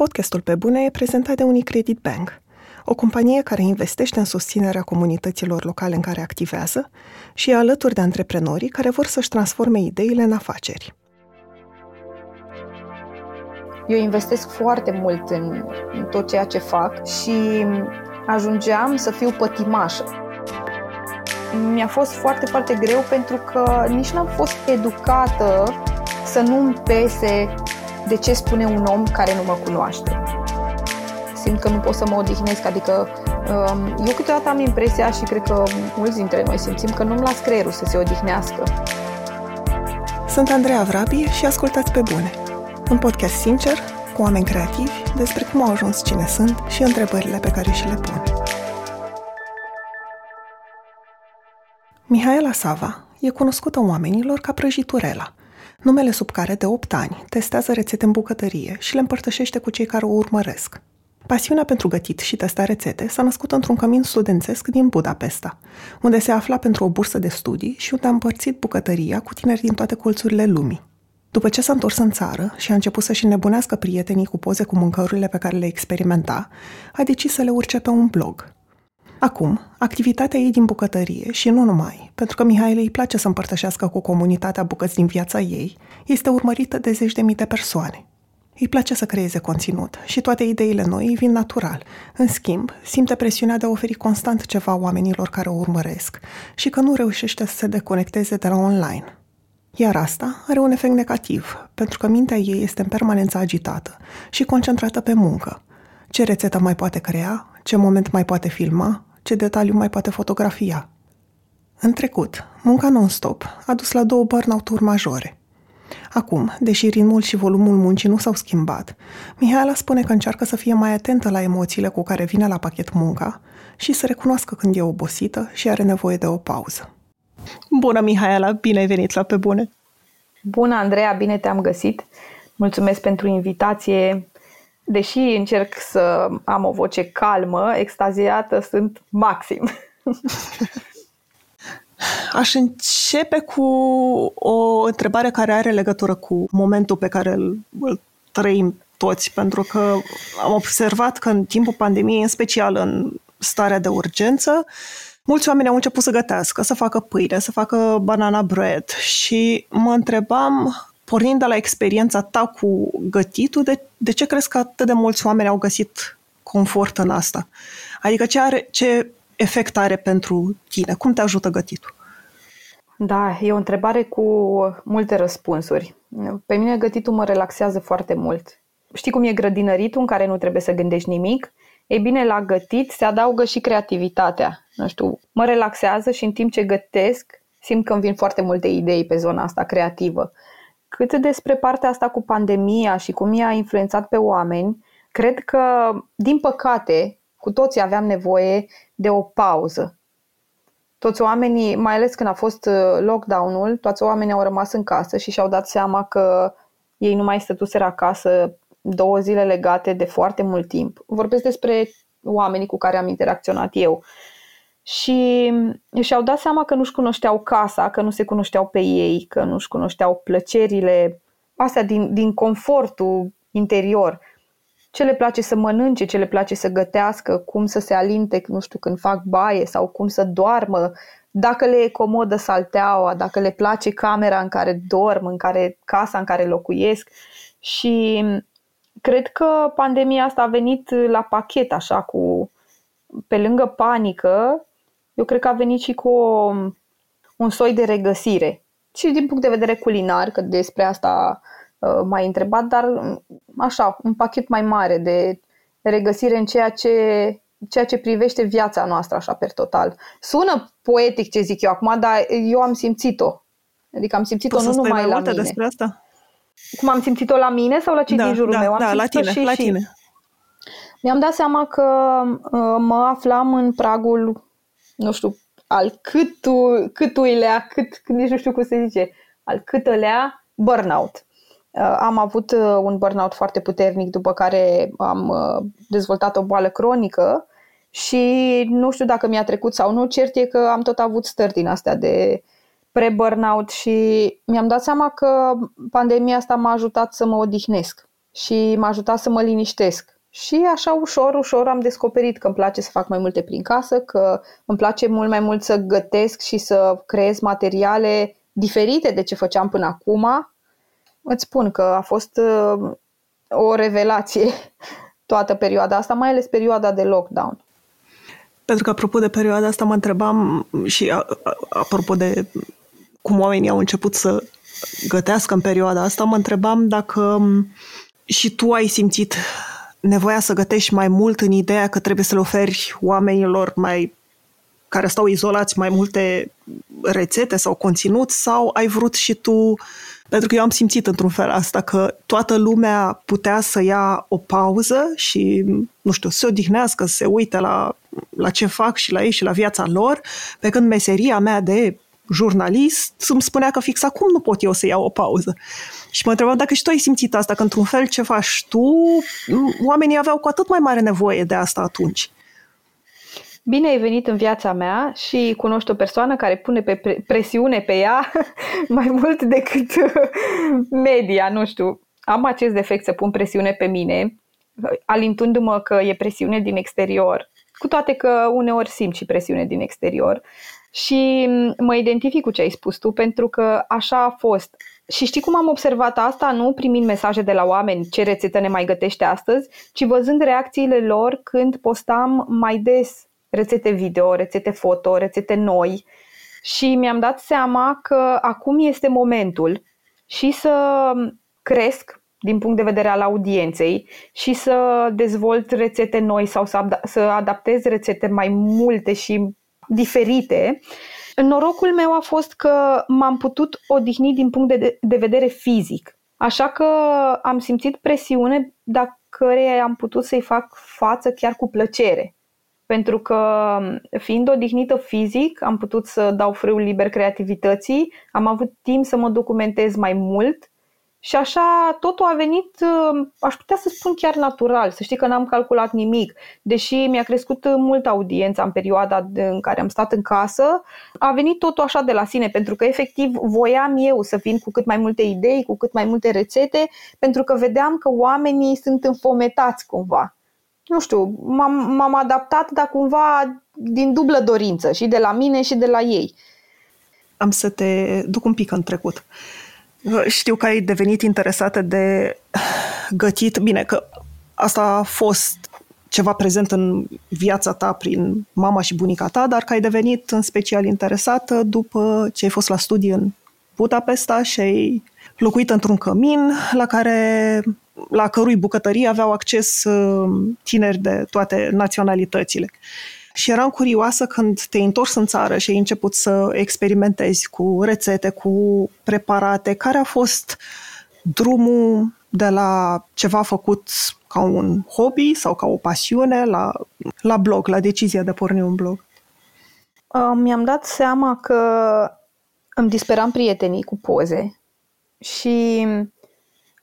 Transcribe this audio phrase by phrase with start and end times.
[0.00, 2.42] Podcastul Pe Bune e prezentat de Unicredit Bank,
[2.84, 6.90] o companie care investește în susținerea comunităților locale în care activează
[7.34, 10.94] și e alături de antreprenorii care vor să-și transforme ideile în afaceri.
[13.86, 17.66] Eu investesc foarte mult în, în tot ceea ce fac și
[18.26, 20.04] ajungeam să fiu pătimașă.
[21.72, 25.64] Mi-a fost foarte, foarte greu pentru că nici n-am fost educată
[26.24, 27.54] să nu-mi pese
[28.10, 30.22] de ce spune un om care nu mă cunoaște.
[31.42, 33.08] Simt că nu pot să mă odihnesc, adică
[33.48, 35.62] um, eu câteodată am impresia și cred că
[35.96, 38.62] mulți dintre noi simțim că nu-mi las creierul să se odihnească.
[40.28, 42.30] Sunt Andreea Vrabi și ascultați pe bune.
[42.90, 43.78] Un podcast sincer,
[44.16, 47.94] cu oameni creativi, despre cum au ajuns cine sunt și întrebările pe care și le
[47.94, 48.22] pun.
[52.06, 55.32] Mihaela Sava e cunoscută oamenilor ca prăjiturela–
[55.82, 59.86] numele sub care de 8 ani testează rețete în bucătărie și le împărtășește cu cei
[59.86, 60.80] care o urmăresc.
[61.26, 65.58] Pasiunea pentru gătit și testa rețete s-a născut într-un cămin studențesc din Budapesta,
[66.02, 69.60] unde se afla pentru o bursă de studii și unde a împărțit bucătăria cu tineri
[69.60, 70.82] din toate colțurile lumii.
[71.30, 74.76] După ce s-a întors în țară și a început să-și nebunească prietenii cu poze cu
[74.76, 76.48] mâncărurile pe care le experimenta,
[76.92, 78.44] a decis să le urce pe un blog–
[79.20, 83.88] Acum, activitatea ei din bucătărie și nu numai, pentru că Mihaile îi place să împărtășească
[83.88, 88.04] cu comunitatea bucăți din viața ei, este urmărită de zeci de mii de persoane.
[88.60, 91.82] Îi place să creeze conținut și toate ideile noi îi vin natural.
[92.16, 96.20] În schimb, simte presiunea de a oferi constant ceva oamenilor care o urmăresc
[96.54, 99.18] și că nu reușește să se deconecteze de la online.
[99.74, 103.96] Iar asta are un efect negativ, pentru că mintea ei este în permanență agitată
[104.30, 105.62] și concentrată pe muncă.
[106.08, 110.88] Ce rețetă mai poate crea, ce moment mai poate filma, ce detaliu mai poate fotografia.
[111.80, 115.38] În trecut, munca non-stop a dus la două burnout-uri majore.
[116.12, 118.96] Acum, deși ritmul și volumul muncii nu s-au schimbat,
[119.38, 122.92] Mihaela spune că încearcă să fie mai atentă la emoțiile cu care vine la pachet
[122.92, 123.40] munca
[123.76, 126.94] și să recunoască când e obosită și are nevoie de o pauză.
[127.80, 128.52] Bună, Mihaela!
[128.52, 129.70] Bine ai venit la Pe Bune!
[130.42, 131.12] Bună, Andreea!
[131.12, 132.04] Bine te-am găsit!
[132.56, 134.28] Mulțumesc pentru invitație
[134.90, 139.70] deși încerc să am o voce calmă, extaziată sunt maxim.
[142.32, 143.62] Aș începe cu
[144.34, 148.00] o întrebare care are legătură cu momentul pe care îl, îl
[148.32, 149.96] trăim toți, pentru că
[150.42, 154.64] am observat că în timpul pandemiei, în special în starea de urgență,
[155.24, 159.92] mulți oameni au început să gătească, să facă pâine, să facă banana bread și mă
[159.92, 160.74] întrebam
[161.10, 165.26] pornind de la experiența ta cu gătitul, de, de ce crezi că atât de mulți
[165.26, 167.48] oameni au găsit confort în asta?
[168.02, 170.94] Adică ce, are, ce efect are pentru tine?
[170.94, 171.94] Cum te ajută gătitul?
[172.98, 174.22] Da, e o întrebare cu
[174.84, 175.94] multe răspunsuri.
[176.46, 178.60] Pe mine gătitul mă relaxează foarte mult.
[178.94, 181.52] Știi cum e grădinăritul în care nu trebuie să gândești nimic?
[181.86, 184.66] Ei bine, la gătit se adaugă și creativitatea.
[184.74, 188.68] Nu știu, mă relaxează și în timp ce gătesc simt că îmi vin foarte multe
[188.68, 190.32] idei pe zona asta creativă.
[190.96, 195.92] Cât despre partea asta cu pandemia și cum ea a influențat pe oameni, cred că,
[196.14, 199.98] din păcate, cu toții aveam nevoie de o pauză.
[200.98, 205.16] Toți oamenii, mai ales când a fost uh, lockdown-ul, toți oamenii au rămas în casă
[205.16, 206.54] și și-au dat seama că
[206.96, 211.02] ei nu mai stătuseră acasă două zile legate de foarte mult timp.
[211.06, 211.88] Vorbesc despre
[212.22, 214.02] oamenii cu care am interacționat eu
[214.82, 215.52] și
[216.00, 219.68] și-au dat seama că nu-și cunoșteau casa, că nu se cunoșteau pe ei, că nu-și
[219.68, 221.20] cunoșteau plăcerile
[221.56, 224.20] astea din, din confortul interior.
[224.90, 228.60] Ce le place să mănânce, ce le place să gătească, cum să se alinte, nu
[228.60, 230.92] știu, când fac baie sau cum să doarmă,
[231.30, 236.18] dacă le e comodă salteaua, dacă le place camera în care dorm, în care casa
[236.18, 237.10] în care locuiesc.
[237.58, 238.24] Și
[239.00, 242.50] cred că pandemia asta a venit la pachet așa cu
[243.26, 244.66] pe lângă panică,
[245.14, 246.54] eu cred că a venit și cu o,
[247.36, 248.64] un soi de regăsire.
[248.94, 251.40] Și din punct de vedere culinar, că despre asta
[251.78, 253.24] uh, m-ai întrebat, dar mm,
[253.58, 255.40] așa, un pachet mai mare de
[255.82, 256.92] regăsire în ceea ce,
[257.68, 259.96] ceea ce privește viața noastră așa per total.
[260.20, 263.42] Sună poetic ce zic eu acum, dar eu am simțit-o.
[263.96, 265.32] Adică am simțit-o Poți nu numai la mine.
[265.32, 266.04] despre asta?
[266.78, 268.72] Cum am simțit-o la mine sau la cei da, din jurul da, meu?
[268.72, 269.78] Am da, la tine, și, la tine.
[269.78, 269.86] Și.
[271.02, 271.82] Mi-am dat seama că
[272.42, 274.49] uh, mă aflam în pragul
[275.00, 275.36] nu știu,
[275.66, 279.10] al câtu, câtuilea, cât, nici nu știu cum se zice,
[279.42, 281.24] al câtălea burnout.
[281.70, 286.68] Uh, am avut uh, un burnout foarte puternic, după care am uh, dezvoltat o boală
[286.68, 287.46] cronică
[287.90, 291.52] și nu știu dacă mi-a trecut sau nu, cert e că am tot avut stări
[291.52, 292.42] din astea de
[292.92, 295.52] pre-burnout și mi-am dat seama că
[295.90, 298.08] pandemia asta m-a ajutat să mă odihnesc.
[298.34, 300.19] și m-a ajutat să mă liniștesc.
[300.30, 304.00] Și așa ușor, ușor am descoperit că îmi place să fac mai multe prin casă,
[304.00, 309.34] că îmi place mult mai mult să gătesc și să creez materiale diferite de ce
[309.34, 310.50] făceam până acum.
[311.22, 312.90] Îți spun că a fost uh,
[313.48, 314.46] o revelație
[315.26, 317.58] toată perioada asta, mai ales perioada de lockdown.
[318.64, 322.46] Pentru că, apropo de perioada asta, mă întrebam și a, a, apropo de
[323.22, 324.42] cum oamenii au început să
[325.08, 327.40] gătească în perioada asta, mă întrebam dacă
[328.24, 329.34] și tu ai simțit
[330.00, 334.14] nevoia să gătești mai mult în ideea că trebuie să le oferi oamenilor mai
[334.90, 336.52] care stau izolați mai multe
[337.02, 339.74] rețete sau conținut sau ai vrut și tu,
[340.28, 344.36] pentru că eu am simțit într-un fel asta, că toată lumea putea să ia o
[344.36, 345.64] pauză și,
[346.00, 347.96] nu știu, să se odihnească, să se uite la,
[348.36, 350.20] la ce fac și la ei și la viața lor,
[350.60, 351.98] pe când meseria mea de
[352.32, 355.56] jurnalist îmi spunea că fix acum nu pot eu să iau o pauză.
[356.10, 358.94] Și mă întrebam dacă și tu ai simțit asta, că într-un fel ce faci tu,
[359.84, 362.30] oamenii aveau cu atât mai mare nevoie de asta atunci.
[363.62, 367.94] Bine ai venit în viața mea și cunoști o persoană care pune pe presiune pe
[367.94, 368.32] ea
[368.88, 369.90] mai mult decât
[370.90, 372.00] media, nu știu.
[372.20, 374.34] Am acest defect să pun presiune pe mine,
[375.04, 380.42] alintându-mă că e presiune din exterior, cu toate că uneori simt și presiune din exterior.
[380.92, 381.48] Și
[381.78, 384.76] mă identific cu ce ai spus tu, pentru că așa a fost.
[385.10, 386.52] Și știi cum am observat asta?
[386.52, 390.98] Nu primind mesaje de la oameni ce rețetă ne mai gătește astăzi, ci văzând reacțiile
[390.98, 396.04] lor când postam mai des rețete video, rețete foto, rețete noi
[396.62, 399.82] și mi-am dat seama că acum este momentul
[400.26, 401.12] și să
[401.62, 407.20] cresc din punct de vedere al audienței și să dezvolt rețete noi sau să, să
[407.20, 409.48] adaptez rețete mai multe și
[409.86, 410.80] diferite.
[411.46, 416.18] Norocul meu a fost că m-am putut odihni din punct de, de vedere fizic.
[416.36, 416.84] Așa că
[417.42, 422.34] am simțit presiune, dar care am putut să-i fac față chiar cu plăcere
[422.90, 423.78] pentru că
[424.18, 429.28] fiind odihnită fizic, am putut să dau frâul liber creativității, am avut timp să mă
[429.28, 430.69] documentez mai mult
[431.22, 432.76] și așa totul a venit,
[433.38, 436.32] aș putea să spun chiar natural, să știi că n-am calculat nimic.
[436.62, 440.82] Deși mi-a crescut mult audiența în perioada în care am stat în casă,
[441.18, 444.70] a venit totul așa de la sine, pentru că efectiv voiam eu să vin cu
[444.70, 446.88] cât mai multe idei, cu cât mai multe rețete,
[447.18, 450.34] pentru că vedeam că oamenii sunt înfometați cumva
[450.90, 455.74] nu știu, m-am, m-am adaptat, dar cumva din dublă dorință, și de la mine și
[455.74, 456.34] de la ei.
[457.36, 459.24] Am să te duc un pic în trecut.
[460.26, 462.36] Știu că ai devenit interesată de
[463.10, 463.58] gătit.
[463.58, 464.08] Bine, că
[464.54, 465.56] asta a fost
[466.08, 470.42] ceva prezent în viața ta prin mama și bunica ta, dar că ai devenit în
[470.42, 473.28] special interesată după ce ai fost la studii în
[473.76, 475.02] Budapesta și ai
[475.36, 477.62] locuit într-un cămin la care
[478.10, 482.70] la cărui bucătărie aveau acces uh, tineri de toate naționalitățile.
[483.40, 488.30] Și eram curioasă când te-ai întors în țară și ai început să experimentezi cu rețete,
[488.30, 489.74] cu preparate.
[489.74, 490.56] Care a fost
[491.22, 493.88] drumul de la ceva făcut
[494.26, 496.72] ca un hobby sau ca o pasiune la,
[497.20, 499.04] la blog, la decizia de a porni un blog?
[500.06, 501.58] Uh, mi-am dat seama că
[502.74, 504.60] îmi disperam prietenii cu poze
[505.18, 505.86] și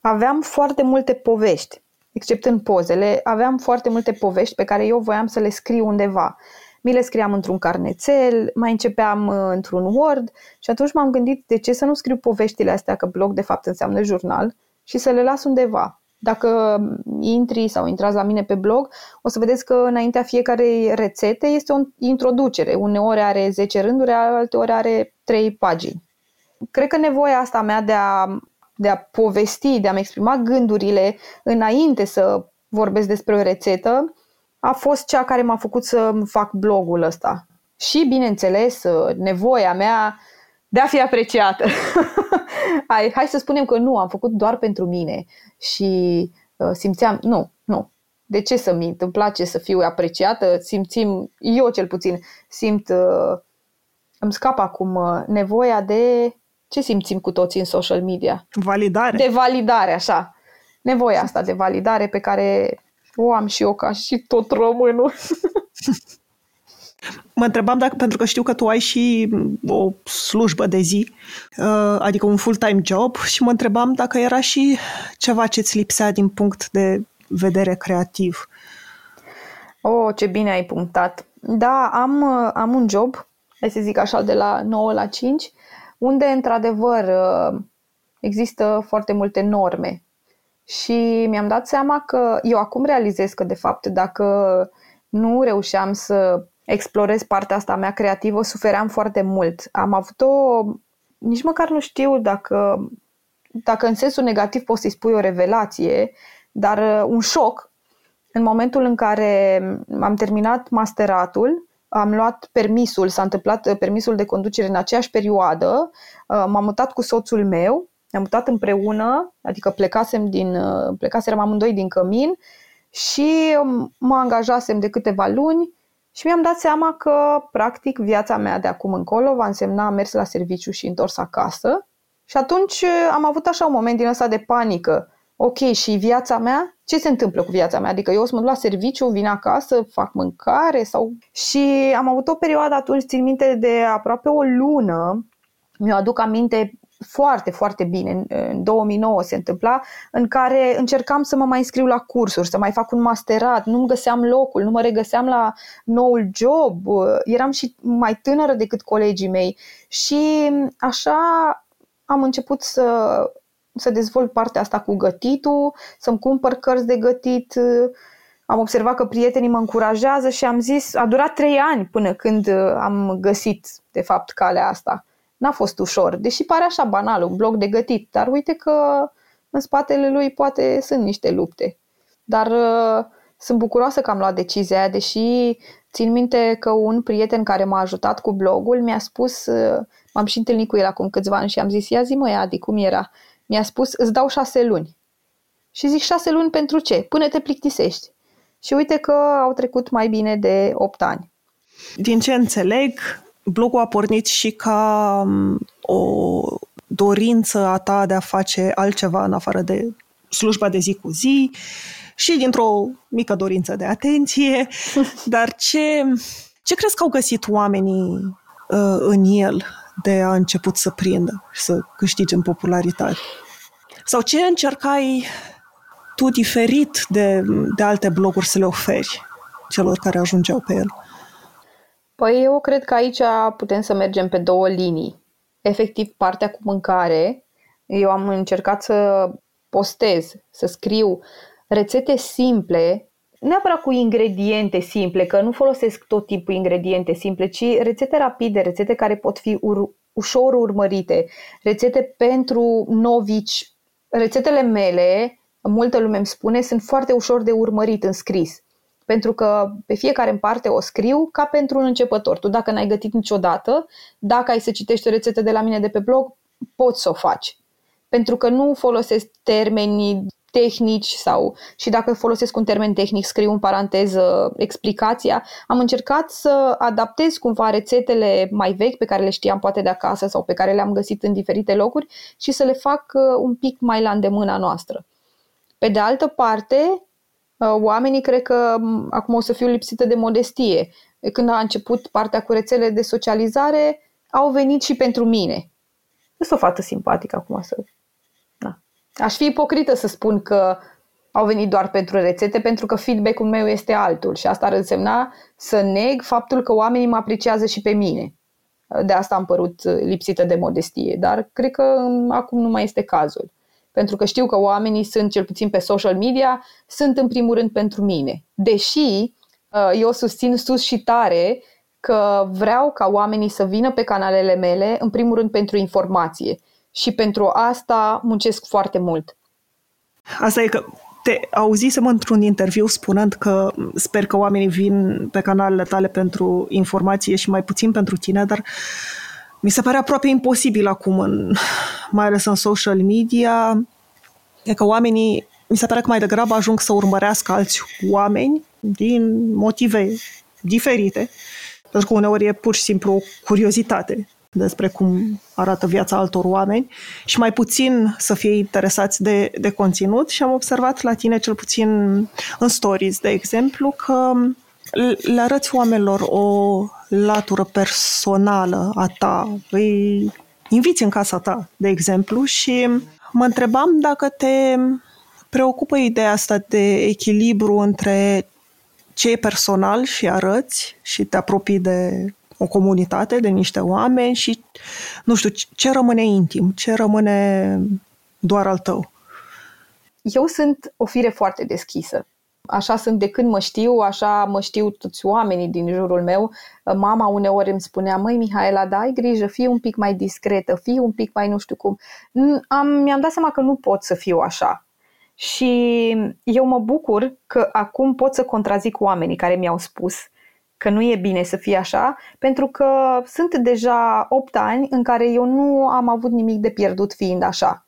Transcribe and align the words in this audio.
aveam 0.02 0.42
foarte 0.42 0.84
multe 0.84 1.14
povești, 1.14 1.82
except 2.18 2.46
în 2.46 2.60
pozele, 2.60 3.20
aveam 3.24 3.58
foarte 3.58 3.90
multe 3.90 4.12
povești 4.12 4.56
pe 4.56 4.64
care 4.64 4.86
eu 4.86 5.00
voiam 5.00 5.28
să 5.28 5.40
le 5.40 5.50
scriu 5.50 5.88
undeva. 5.88 6.38
Mi 6.82 6.94
le 6.94 7.02
scriam 7.02 7.34
într-un 7.34 7.58
carnețel, 7.58 8.52
mai 8.56 8.72
începeam 8.72 9.28
uh, 9.28 9.36
într-un 9.50 9.86
Word 9.86 10.32
și 10.60 10.70
atunci 10.70 10.94
m-am 10.94 11.12
gândit 11.12 11.44
de 11.48 11.58
ce 11.58 11.74
să 11.74 11.86
nu 11.86 11.94
scriu 11.94 12.18
poveștile 12.18 12.72
astea, 12.72 12.96
că 12.96 13.06
blog 13.06 13.34
de 13.34 13.42
fapt 13.42 13.66
înseamnă 13.66 14.02
jurnal, 14.02 14.56
și 14.84 14.98
să 14.98 15.10
le 15.10 15.24
las 15.24 15.44
undeva. 15.44 16.02
Dacă 16.18 16.80
intri 17.20 17.68
sau 17.68 17.88
intrați 17.88 18.16
la 18.16 18.24
mine 18.24 18.44
pe 18.44 18.56
blog, 18.56 18.90
o 19.22 19.30
să 19.30 19.40
vedeți 19.40 19.66
că 19.66 19.74
înaintea 19.74 20.24
fiecarei 20.24 20.96
rețete 20.96 21.48
este 21.48 21.74
o 21.74 21.78
introducere. 21.98 22.74
Uneori 22.74 23.20
are 23.20 23.50
10 23.50 23.82
rânduri, 23.82 24.12
alteori 24.12 24.72
are 24.72 25.14
3 25.24 25.56
pagini. 25.56 26.04
Cred 26.72 26.88
că 26.88 26.98
nevoia 26.98 27.38
asta 27.38 27.62
mea 27.62 27.82
de 27.82 27.94
a 27.94 28.40
de 28.78 28.90
a 28.90 28.98
povesti, 28.98 29.80
de 29.80 29.88
a-mi 29.88 30.00
exprima 30.00 30.38
gândurile 30.38 31.18
înainte 31.44 32.06
să 32.06 32.46
vorbesc 32.68 33.08
despre 33.08 33.36
o 33.36 33.42
rețetă, 33.42 34.14
a 34.60 34.72
fost 34.72 35.06
cea 35.06 35.24
care 35.24 35.42
m-a 35.42 35.58
făcut 35.58 35.84
să 35.84 36.14
fac 36.26 36.52
blogul 36.52 37.02
ăsta. 37.02 37.46
Și, 37.80 38.06
bineînțeles, 38.10 38.84
nevoia 39.18 39.74
mea 39.74 40.20
de 40.68 40.80
a 40.80 40.86
fi 40.86 41.02
apreciată. 41.02 41.66
hai, 42.88 43.12
hai 43.16 43.28
să 43.28 43.38
spunem 43.38 43.66
că 43.66 43.78
nu, 43.78 43.98
am 43.98 44.08
făcut 44.08 44.32
doar 44.32 44.58
pentru 44.58 44.86
mine 44.86 45.26
și 45.60 46.32
uh, 46.56 46.70
simțeam, 46.72 47.18
nu, 47.22 47.52
nu, 47.64 47.92
de 48.26 48.42
ce 48.42 48.58
să 48.58 48.74
mint? 48.74 49.02
Îmi 49.02 49.12
place 49.12 49.46
să 49.46 49.58
fiu 49.58 49.80
apreciată, 49.80 50.58
simțim, 50.60 51.32
eu 51.40 51.70
cel 51.70 51.88
puțin, 51.88 52.20
simt, 52.50 52.90
uh, 52.90 53.40
îmi 54.20 54.34
scap 54.34 54.60
acum 54.60 54.96
uh, 54.96 55.24
nevoia 55.28 55.82
de 55.82 56.36
ce 56.70 56.82
simțim 56.82 57.20
cu 57.20 57.32
toții 57.32 57.60
în 57.60 57.66
social 57.66 58.02
media? 58.02 58.48
Validare. 58.52 59.18
De 59.18 59.30
validare, 59.32 59.94
așa. 59.94 60.36
Nevoia 60.82 61.22
asta 61.22 61.42
de 61.42 61.54
validare 61.54 62.08
pe 62.08 62.20
care 62.20 62.80
o 63.16 63.34
am 63.34 63.48
și 63.48 63.64
eu 63.64 63.76
ca 63.76 63.92
și 63.92 64.18
tot 64.18 64.52
românul. 64.52 65.14
Mă 67.34 67.46
întrebam 67.46 67.78
dacă, 67.78 67.96
pentru 67.96 68.18
că 68.18 68.26
știu 68.26 68.44
că 68.44 68.54
tu 68.54 68.68
ai 68.68 68.80
și 68.80 69.30
o 69.68 69.92
slujbă 70.04 70.68
de 70.68 70.80
zi, 70.80 71.12
uh, 71.58 71.96
adică 72.00 72.26
un 72.26 72.36
full-time 72.36 72.80
job, 72.84 73.16
și 73.16 73.44
mă 73.44 73.50
întrebam 73.50 73.94
dacă 73.94 74.18
era 74.18 74.42
și 74.42 74.78
ceva 75.18 75.48
ce 75.48 75.62
ți 75.62 75.78
lipsea 75.78 76.12
din 76.12 76.30
punct 76.30 76.70
de 76.70 77.02
vedere 77.28 77.76
creativ. 77.76 78.50
Oh, 79.82 80.16
ce 80.16 80.26
bine 80.26 80.52
ai 80.52 80.64
punctat. 80.64 81.26
Da, 81.34 81.90
am, 81.94 82.24
am 82.54 82.74
un 82.74 82.90
job, 82.90 83.28
hai 83.60 83.70
să 83.70 83.80
zic 83.80 83.98
așa, 83.98 84.22
de 84.22 84.34
la 84.34 84.62
9 84.62 84.94
la 84.94 85.06
5 85.06 85.52
unde, 85.98 86.26
într-adevăr, 86.26 87.04
uh, 87.04 87.60
există 88.20 88.84
foarte 88.88 89.14
multe 89.14 89.42
norme. 89.42 90.02
și 90.68 91.26
mi-am 91.30 91.48
dat 91.48 91.68
seama 91.68 92.04
că 92.06 92.40
eu 92.42 92.58
acum 92.60 92.86
realizez 92.86 93.34
că, 93.34 93.44
de 93.44 93.56
fapt, 93.56 93.88
dacă 93.88 94.70
nu 95.10 95.42
reușeam 95.42 95.94
să 95.94 96.48
explorez 96.66 97.24
partea 97.24 97.56
asta 97.56 97.76
mea 97.76 97.92
creativă, 97.92 98.44
sufeream 98.44 98.88
foarte 98.88 99.22
mult. 99.22 99.70
Am 99.72 99.94
avut 99.94 100.22
o, 100.22 100.64
nici 101.18 101.44
măcar 101.44 101.70
nu 101.70 101.80
știu 101.80 102.20
dacă, 102.20 102.88
dacă 103.52 103.88
în 103.88 103.96
sensul 103.96 104.24
negativ 104.24 104.64
poți 104.64 104.82
să-i 104.82 104.90
spui 104.90 105.14
o 105.14 105.20
revelație, 105.20 106.12
dar 106.52 106.78
uh, 106.78 107.04
un 107.10 107.20
șoc 107.20 107.72
în 108.32 108.44
momentul 108.44 108.84
în 108.84 108.96
care 108.96 109.62
am 110.02 110.16
terminat 110.16 110.70
masteratul, 110.70 111.67
am 111.88 112.16
luat 112.16 112.50
permisul, 112.52 113.10
s-a 113.10 113.22
întâmplat 113.22 113.66
uh, 113.66 113.78
permisul 113.78 114.16
de 114.16 114.26
conducere 114.26 114.68
în 114.68 114.76
aceeași 114.76 115.10
perioadă, 115.10 115.92
uh, 116.28 116.46
m-am 116.48 116.64
mutat 116.64 116.94
cu 116.94 117.02
soțul 117.02 117.46
meu, 117.46 117.90
ne-am 118.10 118.24
mutat 118.24 118.48
împreună, 118.48 119.34
adică 119.42 119.70
plecasem 119.70 120.30
din, 120.30 120.58
plecaserăm 120.98 121.40
amândoi 121.40 121.74
din 121.74 121.88
cămin 121.88 122.34
și 122.90 123.58
mă 123.98 124.16
angajasem 124.16 124.80
de 124.80 124.90
câteva 124.90 125.28
luni 125.28 125.74
și 126.12 126.26
mi-am 126.26 126.42
dat 126.42 126.58
seama 126.58 126.94
că, 126.94 127.44
practic, 127.52 127.98
viața 127.98 128.38
mea 128.38 128.60
de 128.60 128.68
acum 128.68 128.94
încolo 128.94 129.36
va 129.36 129.46
însemna 129.46 129.90
mers 129.90 130.14
la 130.14 130.24
serviciu 130.24 130.72
și 130.72 130.88
întors 130.88 131.18
acasă. 131.18 131.88
Și 132.26 132.38
atunci 132.38 132.84
am 133.12 133.26
avut 133.26 133.46
așa 133.46 133.66
un 133.66 133.72
moment 133.72 133.98
din 133.98 134.08
ăsta 134.08 134.28
de 134.28 134.38
panică. 134.38 135.12
Ok, 135.40 135.58
și 135.58 135.92
viața 135.96 136.38
mea? 136.38 136.78
Ce 136.84 136.98
se 136.98 137.10
întâmplă 137.10 137.44
cu 137.44 137.52
viața 137.52 137.80
mea? 137.80 137.90
Adică 137.90 138.12
eu 138.12 138.22
o 138.22 138.26
să 138.26 138.32
mă 138.34 138.40
duc 138.40 138.50
la 138.50 138.56
serviciu, 138.56 139.08
vin 139.08 139.26
acasă, 139.26 139.82
fac 139.92 140.14
mâncare 140.14 140.84
sau... 140.84 141.12
Și 141.32 141.94
am 141.98 142.08
avut 142.08 142.28
o 142.28 142.36
perioadă 142.36 142.76
atunci, 142.76 143.04
țin 143.04 143.24
minte, 143.24 143.56
de 143.56 143.82
aproape 143.82 144.30
o 144.30 144.42
lună, 144.42 145.26
mi-o 145.80 145.96
aduc 145.96 146.20
aminte 146.20 146.72
foarte, 147.08 147.52
foarte 147.52 147.84
bine. 147.84 148.24
În 148.28 148.64
2009 148.64 149.22
se 149.22 149.36
întâmpla, 149.36 149.82
în 150.12 150.28
care 150.28 150.80
încercam 150.80 151.24
să 151.24 151.36
mă 151.36 151.46
mai 151.46 151.58
înscriu 151.58 151.86
la 151.86 151.98
cursuri, 151.98 152.48
să 152.48 152.58
mai 152.58 152.72
fac 152.72 152.92
un 152.92 153.02
masterat, 153.02 153.66
nu-mi 153.66 153.88
găseam 153.88 154.24
locul, 154.24 154.64
nu 154.64 154.70
mă 154.70 154.82
regăseam 154.82 155.26
la 155.26 155.54
noul 155.86 156.30
job, 156.34 156.86
eram 157.24 157.52
și 157.52 157.76
mai 157.82 158.20
tânără 158.22 158.54
decât 158.54 158.82
colegii 158.82 159.30
mei 159.30 159.58
și 159.88 160.52
așa 160.78 161.18
am 162.06 162.24
început 162.24 162.62
să, 162.62 162.84
să 163.78 163.90
dezvolt 163.90 164.32
partea 164.32 164.62
asta 164.62 164.80
cu 164.80 164.96
gătitul, 164.96 165.74
să-mi 166.00 166.20
cumpăr 166.20 166.54
cărți 166.54 166.86
de 166.86 166.98
gătit, 166.98 167.54
am 168.46 168.60
observat 168.60 168.96
că 168.96 169.06
prietenii 169.06 169.50
mă 169.50 169.58
încurajează 169.58 170.30
și 170.30 170.46
am 170.46 170.60
zis, 170.60 170.96
a 170.96 171.06
durat 171.06 171.34
trei 171.34 171.58
ani 171.58 171.86
până 171.86 172.14
când 172.14 172.48
am 172.80 173.18
găsit, 173.20 173.68
de 173.92 174.02
fapt, 174.02 174.32
calea 174.32 174.68
asta 174.68 175.06
n-a 175.38 175.52
fost 175.52 175.80
ușor, 175.80 176.16
deși 176.16 176.44
pare 176.44 176.64
așa 176.64 176.84
banal, 176.84 177.24
un 177.24 177.36
bloc 177.36 177.56
de 177.56 177.68
gătit, 177.68 178.08
dar 178.12 178.28
uite 178.28 178.54
că 178.54 178.72
în 179.50 179.60
spatele 179.60 180.10
lui 180.10 180.32
poate 180.32 180.82
sunt 180.82 181.04
niște 181.04 181.32
lupte. 181.32 181.78
Dar 182.24 182.48
uh, 182.48 183.06
sunt 183.38 183.58
bucuroasă 183.58 184.02
că 184.02 184.12
am 184.12 184.18
luat 184.18 184.36
decizia 184.36 184.78
aia, 184.78 184.90
deși 184.90 185.58
țin 185.92 186.12
minte 186.12 186.56
că 186.60 186.72
un 186.72 187.02
prieten 187.02 187.44
care 187.44 187.64
m-a 187.64 187.80
ajutat 187.80 188.20
cu 188.20 188.32
blogul 188.32 188.82
mi-a 188.82 189.00
spus, 189.00 189.46
uh, 189.46 189.80
m-am 190.14 190.26
și 190.26 190.38
întâlnit 190.38 190.68
cu 190.68 190.78
el 190.78 190.86
acum 190.86 191.10
câțiva 191.10 191.38
ani 191.38 191.50
și 191.50 191.60
am 191.60 191.70
zis, 191.70 191.90
ia 191.90 192.04
zi 192.04 192.16
mă, 192.16 192.30
Adi, 192.30 192.60
cum 192.60 192.78
era? 192.78 193.12
Mi-a 193.48 193.64
spus, 193.64 193.94
îți 193.94 194.14
dau 194.14 194.28
șase 194.28 194.64
luni. 194.64 194.96
Și 195.72 195.88
zic, 195.88 196.02
șase 196.02 196.32
luni 196.32 196.50
pentru 196.50 196.80
ce? 196.80 197.02
Până 197.10 197.28
te 197.28 197.40
plictisești. 197.40 198.12
Și 198.64 198.74
uite 198.74 198.98
că 198.98 199.12
au 199.44 199.54
trecut 199.54 199.90
mai 199.90 200.08
bine 200.08 200.36
de 200.36 200.72
opt 200.74 201.02
ani. 201.02 201.32
Din 201.96 202.20
ce 202.20 202.34
înțeleg, 202.34 203.00
blogul 203.44 203.80
a 203.80 203.88
pornit 203.88 204.26
și 204.26 204.52
ca 204.52 205.22
um, 205.26 205.60
o 205.82 206.42
dorință 206.88 207.60
a 207.60 207.78
ta 207.78 208.06
de 208.06 208.14
a 208.14 208.20
face 208.20 208.72
altceva 208.76 209.26
în 209.26 209.34
afară 209.34 209.62
de 209.62 209.96
slujba 210.30 210.70
de 210.70 210.78
zi 210.78 210.94
cu 210.94 211.10
zi 211.10 211.52
și 212.16 212.38
dintr-o 212.38 212.88
mică 213.08 213.36
dorință 213.36 213.76
de 213.76 213.86
atenție, 213.86 214.68
dar 215.26 215.56
ce, 215.56 216.04
ce 216.64 216.76
crezi 216.76 216.96
că 216.96 217.04
au 217.04 217.10
găsit 217.10 217.48
oamenii 217.48 218.36
uh, 218.68 218.98
în 219.00 219.24
el 219.26 219.66
de 220.04 220.22
a 220.22 220.34
început 220.34 220.76
să 220.78 220.90
prindă 220.90 221.44
și 221.52 221.62
să 221.62 221.80
câștige 221.98 222.36
în 222.36 222.42
popularitate? 222.42 223.18
Sau 224.06 224.22
ce 224.22 224.42
încercai 224.42 225.26
tu 226.16 226.30
diferit 226.30 227.06
de, 227.10 227.44
de 227.76 227.84
alte 227.84 228.10
bloguri 228.10 228.46
să 228.46 228.58
le 228.58 228.66
oferi 228.66 229.22
celor 229.70 229.98
care 229.98 230.20
ajungeau 230.20 230.60
pe 230.68 230.74
el? 230.74 230.94
Păi 232.16 232.44
eu 232.44 232.60
cred 232.60 232.84
că 232.84 232.94
aici 232.94 233.22
putem 233.58 233.82
să 233.82 233.94
mergem 233.94 234.30
pe 234.30 234.38
două 234.38 234.70
linii. 234.70 235.24
Efectiv, 235.62 236.08
partea 236.08 236.50
cu 236.50 236.60
mâncare, 236.62 237.46
eu 237.86 238.10
am 238.10 238.28
încercat 238.28 238.84
să 238.84 239.30
postez, 239.70 240.32
să 240.52 240.66
scriu 240.66 241.20
rețete 241.68 242.18
simple, 242.18 243.07
neapărat 243.40 243.82
cu 243.82 243.92
ingrediente 243.92 244.80
simple, 244.80 245.26
că 245.26 245.42
nu 245.42 245.52
folosesc 245.52 246.06
tot 246.08 246.26
tipul 246.26 246.54
ingrediente 246.54 247.14
simple, 247.14 247.48
ci 247.48 247.78
rețete 247.82 248.18
rapide, 248.18 248.62
rețete 248.62 248.94
care 248.94 249.16
pot 249.16 249.40
fi 249.40 249.58
ur- 249.62 249.96
ușor 250.14 250.54
urmărite, 250.54 251.26
rețete 251.64 252.14
pentru 252.18 252.86
novici. 252.90 253.72
Rețetele 254.10 254.62
mele, 254.62 255.40
multă 255.62 256.00
lume 256.00 256.18
îmi 256.18 256.26
spune, 256.26 256.62
sunt 256.62 256.82
foarte 256.82 257.14
ușor 257.14 257.44
de 257.44 257.52
urmărit 257.52 258.04
în 258.04 258.12
scris 258.12 258.62
pentru 259.08 259.34
că 259.34 259.72
pe 259.86 259.94
fiecare 259.94 260.30
în 260.30 260.38
parte 260.38 260.70
o 260.70 260.80
scriu 260.80 261.30
ca 261.32 261.46
pentru 261.46 261.78
un 261.78 261.86
începător. 261.86 262.40
Tu 262.40 262.48
dacă 262.48 262.72
n-ai 262.72 262.88
gătit 262.88 263.14
niciodată, 263.14 263.86
dacă 264.20 264.52
ai 264.52 264.60
să 264.60 264.72
citești 264.72 265.08
o 265.08 265.12
rețetă 265.12 265.42
de 265.42 265.52
la 265.52 265.62
mine 265.62 265.80
de 265.80 265.90
pe 265.90 266.00
blog, 266.00 266.34
poți 266.76 267.02
să 267.02 267.10
o 267.10 267.14
faci. 267.14 267.58
Pentru 268.10 268.38
că 268.38 268.50
nu 268.50 268.74
folosesc 268.74 269.28
termeni 269.44 270.26
tehnici 270.52 271.08
sau 271.08 271.56
și 271.78 271.90
dacă 271.90 272.14
folosesc 272.14 272.58
un 272.58 272.64
termen 272.64 272.94
tehnic, 272.94 273.26
scriu 273.26 273.52
în 273.52 273.60
paranteză 273.60 274.54
explicația. 274.58 275.46
Am 275.68 275.80
încercat 275.80 276.30
să 276.30 276.76
adaptez 276.78 277.38
cumva 277.38 277.70
rețetele 277.70 278.48
mai 278.52 278.74
vechi 278.74 278.98
pe 278.98 279.06
care 279.06 279.24
le 279.24 279.30
știam 279.30 279.60
poate 279.60 279.82
de 279.82 279.90
acasă 279.90 280.28
sau 280.28 280.44
pe 280.44 280.54
care 280.54 280.74
le-am 280.74 280.94
găsit 280.94 281.24
în 281.24 281.34
diferite 281.34 281.76
locuri 281.76 282.08
și 282.38 282.52
să 282.52 282.64
le 282.64 282.74
fac 282.74 283.12
uh, 283.14 283.22
un 283.40 283.56
pic 283.56 283.80
mai 283.80 284.02
la 284.02 284.12
îndemâna 284.12 284.58
noastră. 284.58 285.06
Pe 285.78 285.88
de 285.88 286.00
altă 286.00 286.28
parte, 286.28 287.08
Uh, 287.58 287.76
oamenii 287.82 288.22
cred 288.22 288.42
că 288.42 288.78
acum 289.10 289.34
o 289.34 289.40
să 289.40 289.54
fiu 289.54 289.68
lipsită 289.68 290.06
de 290.06 290.16
modestie. 290.16 290.90
Când 291.34 291.50
a 291.50 291.60
început 291.60 292.08
partea 292.08 292.44
cu 292.44 292.52
rețele 292.52 292.90
de 292.90 293.02
socializare, 293.02 294.12
au 294.30 294.52
venit 294.52 294.82
și 294.82 294.96
pentru 294.96 295.26
mine. 295.26 295.72
Sunt 296.40 296.52
o 296.52 296.66
fată 296.66 296.82
simpatică 296.82 297.36
acum 297.36 297.62
să... 297.62 297.76
Da. 299.18 299.26
Aș 299.26 299.36
fi 299.36 299.46
ipocrită 299.46 299.96
să 299.96 300.08
spun 300.08 300.42
că 300.42 300.78
au 301.32 301.46
venit 301.46 301.70
doar 301.70 301.90
pentru 301.90 302.18
rețete, 302.18 302.60
pentru 302.60 302.86
că 302.86 302.96
feedback-ul 302.96 303.48
meu 303.48 303.68
este 303.68 303.94
altul 303.94 304.36
și 304.36 304.48
asta 304.48 304.66
ar 304.66 304.74
însemna 304.74 305.34
să 305.56 305.82
neg 305.82 306.22
faptul 306.22 306.62
că 306.64 306.74
oamenii 306.74 307.08
mă 307.08 307.16
apreciază 307.16 307.66
și 307.66 307.82
pe 307.82 307.92
mine. 307.92 308.34
De 309.06 309.14
asta 309.14 309.36
am 309.36 309.46
părut 309.46 309.84
lipsită 309.84 310.44
de 310.44 310.56
modestie, 310.56 311.16
dar 311.20 311.50
cred 311.54 311.72
că 311.72 311.84
acum 312.30 312.60
nu 312.60 312.70
mai 312.70 312.84
este 312.84 313.02
cazul 313.02 313.52
pentru 313.98 314.16
că 314.16 314.26
știu 314.26 314.46
că 314.46 314.58
oamenii 314.58 315.04
sunt, 315.04 315.32
cel 315.32 315.44
puțin 315.44 315.70
pe 315.70 315.80
social 315.80 316.18
media, 316.18 316.66
sunt 316.88 317.18
în 317.18 317.28
primul 317.28 317.56
rând 317.56 317.72
pentru 317.72 318.04
mine. 318.04 318.44
Deși 318.54 319.34
uh, 319.70 319.92
eu 320.00 320.12
susțin 320.12 320.58
sus 320.58 320.82
și 320.82 321.04
tare 321.04 321.64
că 322.00 322.50
vreau 322.52 322.92
ca 322.92 323.08
oamenii 323.12 323.50
să 323.50 323.66
vină 323.66 323.92
pe 323.92 324.04
canalele 324.04 324.56
mele, 324.56 324.96
în 325.00 325.10
primul 325.10 325.36
rând 325.36 325.52
pentru 325.52 325.78
informație. 325.78 326.58
Și 326.98 327.12
pentru 327.12 327.50
asta 327.54 328.22
muncesc 328.24 328.68
foarte 328.68 329.00
mult. 329.00 329.38
Asta 330.40 330.62
e 330.62 330.68
că 330.68 330.86
te 331.24 331.40
auzisem 331.52 332.08
într-un 332.08 332.42
interviu 332.42 332.88
spunând 332.88 333.34
că 333.34 333.74
sper 333.96 334.26
că 334.26 334.38
oamenii 334.38 334.68
vin 334.68 335.28
pe 335.32 335.42
canalele 335.42 335.84
tale 335.84 336.08
pentru 336.08 336.66
informație 336.70 337.36
și 337.36 337.50
mai 337.50 337.64
puțin 337.64 337.92
pentru 337.92 338.16
tine, 338.16 338.46
dar 338.46 338.64
mi 339.60 339.70
se 339.70 339.82
pare 339.82 339.98
aproape 339.98 340.28
imposibil 340.28 340.88
acum, 340.88 341.20
în, 341.20 341.54
mai 342.12 342.26
ales 342.26 342.46
în 342.46 342.56
social 342.56 343.02
media, 343.02 343.86
e 344.64 344.74
că 344.74 344.84
oamenii, 344.84 345.48
mi 345.68 345.78
se 345.78 345.86
pare 345.86 346.02
că 346.02 346.08
mai 346.08 346.20
degrabă 346.20 346.54
ajung 346.54 346.80
să 346.80 346.94
urmărească 346.94 347.52
alți 347.52 347.82
oameni 348.10 348.64
din 348.80 349.54
motive 349.56 350.14
diferite, 350.62 351.30
pentru 351.92 352.10
că 352.10 352.16
uneori 352.16 352.46
e 352.46 352.54
pur 352.54 352.76
și 352.76 352.82
simplu 352.82 353.14
o 353.14 353.20
curiozitate 353.46 354.28
despre 354.52 354.88
cum 354.88 355.42
arată 355.54 355.88
viața 355.88 356.18
altor 356.18 356.46
oameni 356.46 356.90
și 357.26 357.40
mai 357.40 357.54
puțin 357.54 358.16
să 358.18 358.34
fie 358.34 358.52
interesați 358.52 359.22
de, 359.22 359.52
de 359.58 359.70
conținut. 359.70 360.30
Și 360.30 360.44
am 360.44 360.52
observat 360.54 361.02
la 361.02 361.14
tine, 361.14 361.38
cel 361.38 361.56
puțin 361.56 361.90
în 362.60 362.68
stories, 362.68 363.20
de 363.20 363.30
exemplu, 363.30 363.94
că 364.06 364.32
le 365.34 365.42
arăți 365.42 365.76
oamenilor 365.76 366.22
o 366.26 366.86
latură 367.08 367.64
personală 367.64 368.92
a 368.96 369.08
ta, 369.18 369.58
îi 369.72 370.32
inviți 370.70 371.04
în 371.04 371.10
casa 371.10 371.40
ta, 371.40 371.70
de 371.76 371.88
exemplu, 371.88 372.44
și 372.44 372.88
mă 373.32 373.46
întrebam 373.46 374.00
dacă 374.00 374.30
te 374.30 374.76
preocupă 375.50 375.98
ideea 375.98 376.32
asta 376.32 376.58
de 376.68 376.96
echilibru 376.96 377.78
între 377.78 378.48
ce 379.14 379.32
e 379.32 379.36
personal 379.36 380.04
și 380.04 380.30
arăți 380.30 380.96
și 381.02 381.26
te 381.26 381.38
apropii 381.38 381.80
de 381.80 382.26
o 382.58 382.68
comunitate, 382.68 383.40
de 383.40 383.48
niște 383.48 383.80
oameni 383.80 384.36
și, 384.36 384.64
nu 385.24 385.36
știu, 385.36 385.50
ce 385.76 385.92
rămâne 385.92 386.26
intim, 386.26 386.72
ce 386.76 386.94
rămâne 386.94 387.80
doar 388.40 388.68
al 388.68 388.78
tău. 388.78 389.12
eu 390.22 390.46
sunt 390.46 390.94
o 390.98 391.06
fire 391.06 391.30
foarte 391.30 391.64
deschisă. 391.64 392.26
Așa 392.68 392.96
sunt 392.96 393.20
de 393.20 393.30
când 393.30 393.50
mă 393.50 393.60
știu, 393.60 393.98
așa 393.98 394.46
mă 394.46 394.62
știu 394.62 394.90
toți 394.90 395.26
oamenii 395.26 395.68
din 395.68 395.94
jurul 395.94 396.24
meu. 396.24 396.52
Mama 396.84 397.28
uneori 397.28 397.70
îmi 397.70 397.82
spunea, 397.82 398.18
măi 398.18 398.38
Mihaela, 398.38 398.86
da, 398.86 398.98
ai 398.98 399.12
grijă, 399.14 399.48
fii 399.48 399.68
un 399.68 399.80
pic 399.80 399.96
mai 399.96 400.14
discretă, 400.14 400.76
fii 400.76 401.00
un 401.00 401.12
pic 401.12 401.34
mai 401.34 401.48
nu 401.48 401.58
știu 401.58 401.76
cum. 401.76 401.98
Am, 402.68 402.88
mi-am 402.88 403.22
dat 403.22 403.32
seama 403.32 403.52
că 403.52 403.62
nu 403.62 403.76
pot 403.76 404.04
să 404.04 404.16
fiu 404.16 404.38
așa. 404.38 404.86
Și 405.36 406.10
eu 406.44 406.66
mă 406.66 406.80
bucur 406.80 407.34
că 407.48 407.70
acum 407.72 408.16
pot 408.16 408.34
să 408.34 408.44
contrazic 408.44 409.02
oamenii 409.02 409.36
care 409.36 409.56
mi-au 409.56 409.78
spus 409.78 410.16
că 410.78 410.90
nu 410.90 411.02
e 411.02 411.16
bine 411.16 411.44
să 411.44 411.58
fie 411.58 411.78
așa, 411.78 412.18
pentru 412.40 412.68
că 412.68 412.88
sunt 413.26 413.56
deja 413.56 414.26
8 414.30 414.56
ani 414.56 414.88
în 414.90 415.04
care 415.04 415.30
eu 415.30 415.46
nu 415.46 415.88
am 415.88 416.10
avut 416.10 416.32
nimic 416.32 416.60
de 416.60 416.70
pierdut 416.70 417.14
fiind 417.14 417.44
așa 417.44 417.88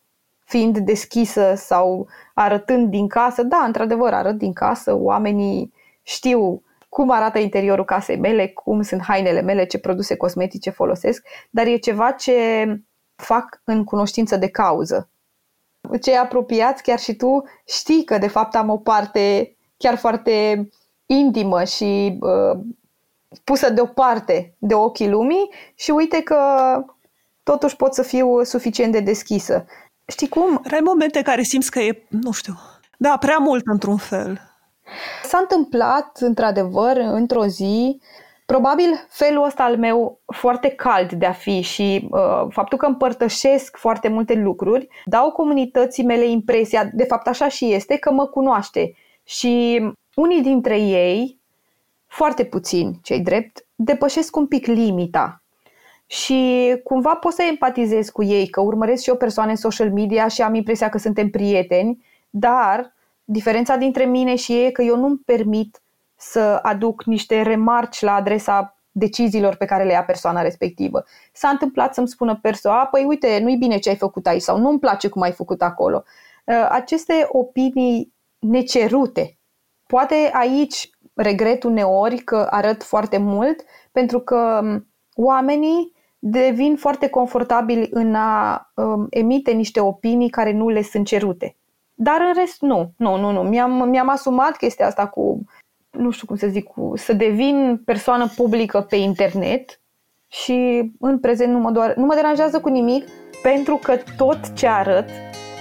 fiind 0.50 0.78
deschisă 0.78 1.54
sau 1.56 2.08
arătând 2.34 2.90
din 2.90 3.08
casă. 3.08 3.44
Da, 3.44 3.58
într-adevăr, 3.58 4.14
arăt 4.14 4.38
din 4.38 4.54
casă, 4.54 4.96
oamenii 4.96 5.74
știu 6.02 6.64
cum 6.90 7.10
arată 7.10 7.40
interiorul 7.40 7.86
casei 7.86 8.18
mele, 8.18 8.48
cum 8.48 8.82
sunt 8.82 9.02
hainele 9.02 9.42
mele, 9.42 9.66
ce 9.66 9.80
produse 9.80 10.16
cosmetice 10.16 10.70
folosesc, 10.70 11.26
dar 11.50 11.66
e 11.66 11.78
ceva 11.78 12.12
ce 12.12 12.66
fac 13.16 13.62
în 13.64 13.84
cunoștință 13.84 14.38
de 14.38 14.50
cauză. 14.50 15.10
Cei 16.02 16.18
apropiați, 16.18 16.84
chiar 16.84 17.00
și 17.00 17.16
tu, 17.16 17.44
știi 17.68 18.04
că 18.04 18.18
de 18.18 18.28
fapt 18.28 18.56
am 18.56 18.70
o 18.70 18.78
parte 18.78 19.56
chiar 19.78 19.96
foarte 19.96 20.68
intimă 21.06 21.64
și 21.64 22.18
uh, 22.22 22.60
pusă 23.44 23.70
deoparte 23.70 24.56
de 24.58 24.74
ochii 24.74 25.10
lumii 25.10 25.54
și 25.76 25.92
uite 25.92 26.22
că 26.22 26.38
totuși 27.44 27.76
pot 27.76 27.94
să 27.94 28.02
fiu 28.02 28.44
suficient 28.44 28.92
de 28.92 29.00
deschisă. 29.00 29.66
Știi 30.08 30.28
cum? 30.28 30.62
Ai 30.72 30.80
momente 30.84 31.22
care 31.22 31.42
simți 31.42 31.72
că 31.72 31.80
e, 31.80 32.06
nu 32.08 32.32
știu, 32.32 32.54
da, 32.98 33.18
prea 33.20 33.38
mult 33.38 33.64
într-un 33.66 33.98
fel. 33.98 34.40
S-a 35.24 35.38
întâmplat, 35.38 36.18
într-adevăr, 36.20 36.98
într-o 36.98 37.46
zi, 37.46 38.02
probabil 38.46 39.06
felul 39.10 39.44
ăsta 39.44 39.64
al 39.64 39.78
meu 39.78 40.20
foarte 40.26 40.70
cald 40.70 41.12
de 41.12 41.26
a 41.26 41.32
fi 41.32 41.62
și 41.62 42.08
uh, 42.12 42.46
faptul 42.50 42.78
că 42.78 42.86
împărtășesc 42.86 43.78
foarte 43.78 44.08
multe 44.08 44.34
lucruri, 44.34 44.88
dau 45.06 45.32
comunității 45.32 46.06
mele 46.06 46.26
impresia, 46.26 46.90
de 46.94 47.04
fapt 47.04 47.28
așa 47.28 47.48
și 47.48 47.74
este, 47.74 47.98
că 47.98 48.12
mă 48.12 48.26
cunoaște. 48.26 48.94
Și 49.24 49.82
unii 50.16 50.42
dintre 50.42 50.80
ei, 50.80 51.39
foarte 52.10 52.46
puțini, 52.46 53.00
cei 53.04 53.20
drept, 53.20 53.66
depășesc 53.76 54.36
un 54.36 54.48
pic 54.48 54.66
limita 54.66 55.42
și 56.06 56.76
cumva 56.84 57.16
pot 57.16 57.34
să 57.34 57.44
empatizez 57.50 58.10
cu 58.10 58.24
ei, 58.24 58.48
că 58.48 58.62
urmăresc 58.62 59.04
și 59.04 59.10
o 59.10 59.16
persoană 59.16 59.50
în 59.50 59.56
social 59.56 59.92
media 59.92 60.28
și 60.28 60.42
am 60.42 60.54
impresia 60.54 60.90
că 60.90 60.98
suntem 60.98 61.30
prieteni, 61.30 62.06
dar 62.30 62.94
diferența 63.24 63.76
dintre 63.76 64.06
mine 64.06 64.36
și 64.36 64.52
ei 64.52 64.66
e 64.66 64.72
că 64.72 64.82
eu 64.82 64.98
nu-mi 64.98 65.18
permit 65.18 65.82
să 66.16 66.60
aduc 66.62 67.04
niște 67.04 67.42
remarci 67.42 68.02
la 68.02 68.14
adresa 68.14 68.78
deciziilor 68.92 69.56
pe 69.56 69.66
care 69.66 69.84
le 69.84 69.92
ia 69.92 70.04
persoana 70.04 70.42
respectivă. 70.42 71.04
S-a 71.34 71.50
întâmplat 71.50 71.94
să-mi 71.94 72.08
spună 72.08 72.40
persoana, 72.42 72.86
păi 72.86 73.04
uite, 73.04 73.40
nu-i 73.40 73.58
bine 73.58 73.78
ce 73.78 73.90
ai 73.90 73.96
făcut 73.96 74.28
aici 74.28 74.42
sau 74.42 74.58
nu-mi 74.58 74.80
place 74.80 75.08
cum 75.08 75.22
ai 75.22 75.32
făcut 75.32 75.62
acolo. 75.62 76.04
Uh, 76.46 76.68
aceste 76.70 77.28
opinii 77.28 78.14
necerute. 78.40 79.38
Poate 79.88 80.30
aici 80.34 80.90
regret 81.22 81.64
uneori 81.64 82.18
că 82.18 82.48
arăt 82.50 82.84
foarte 82.84 83.18
mult 83.18 83.64
pentru 83.92 84.20
că 84.20 84.60
um, 84.64 84.88
oamenii 85.16 85.94
devin 86.20 86.76
foarte 86.76 87.10
confortabili 87.10 87.88
în 87.92 88.16
a 88.16 88.72
um, 88.76 89.08
emite 89.10 89.52
niște 89.52 89.80
opinii 89.80 90.30
care 90.30 90.52
nu 90.52 90.70
le 90.70 90.82
sunt 90.82 91.06
cerute. 91.06 91.56
Dar 91.94 92.22
în 92.28 92.34
rest 92.34 92.62
nu, 92.62 92.92
nu, 92.98 93.18
nu, 93.18 93.32
nu. 93.32 93.42
Mi-am, 93.42 93.90
mi-am 93.90 94.10
asumat 94.10 94.58
chestia 94.58 94.86
asta 94.86 95.08
cu, 95.08 95.44
nu 95.92 96.10
știu 96.10 96.28
cum 96.28 96.36
să 96.36 96.48
zic, 96.48 96.64
cu, 96.64 96.92
să 96.96 97.14
devin 97.14 97.82
persoană 97.86 98.28
publică 98.36 98.82
pe 98.82 98.96
internet 98.96 99.82
și 100.28 100.92
în 101.00 101.20
prezent 101.20 101.52
nu 101.52 101.60
mă, 101.60 101.72
doar, 101.72 101.96
nu 101.96 102.06
mă 102.06 102.16
deranjează 102.16 102.60
cu 102.60 102.70
nimic 102.70 103.06
pentru 103.42 103.80
că 103.84 103.98
tot 104.18 104.54
ce 104.54 104.68
arăt 104.68 105.10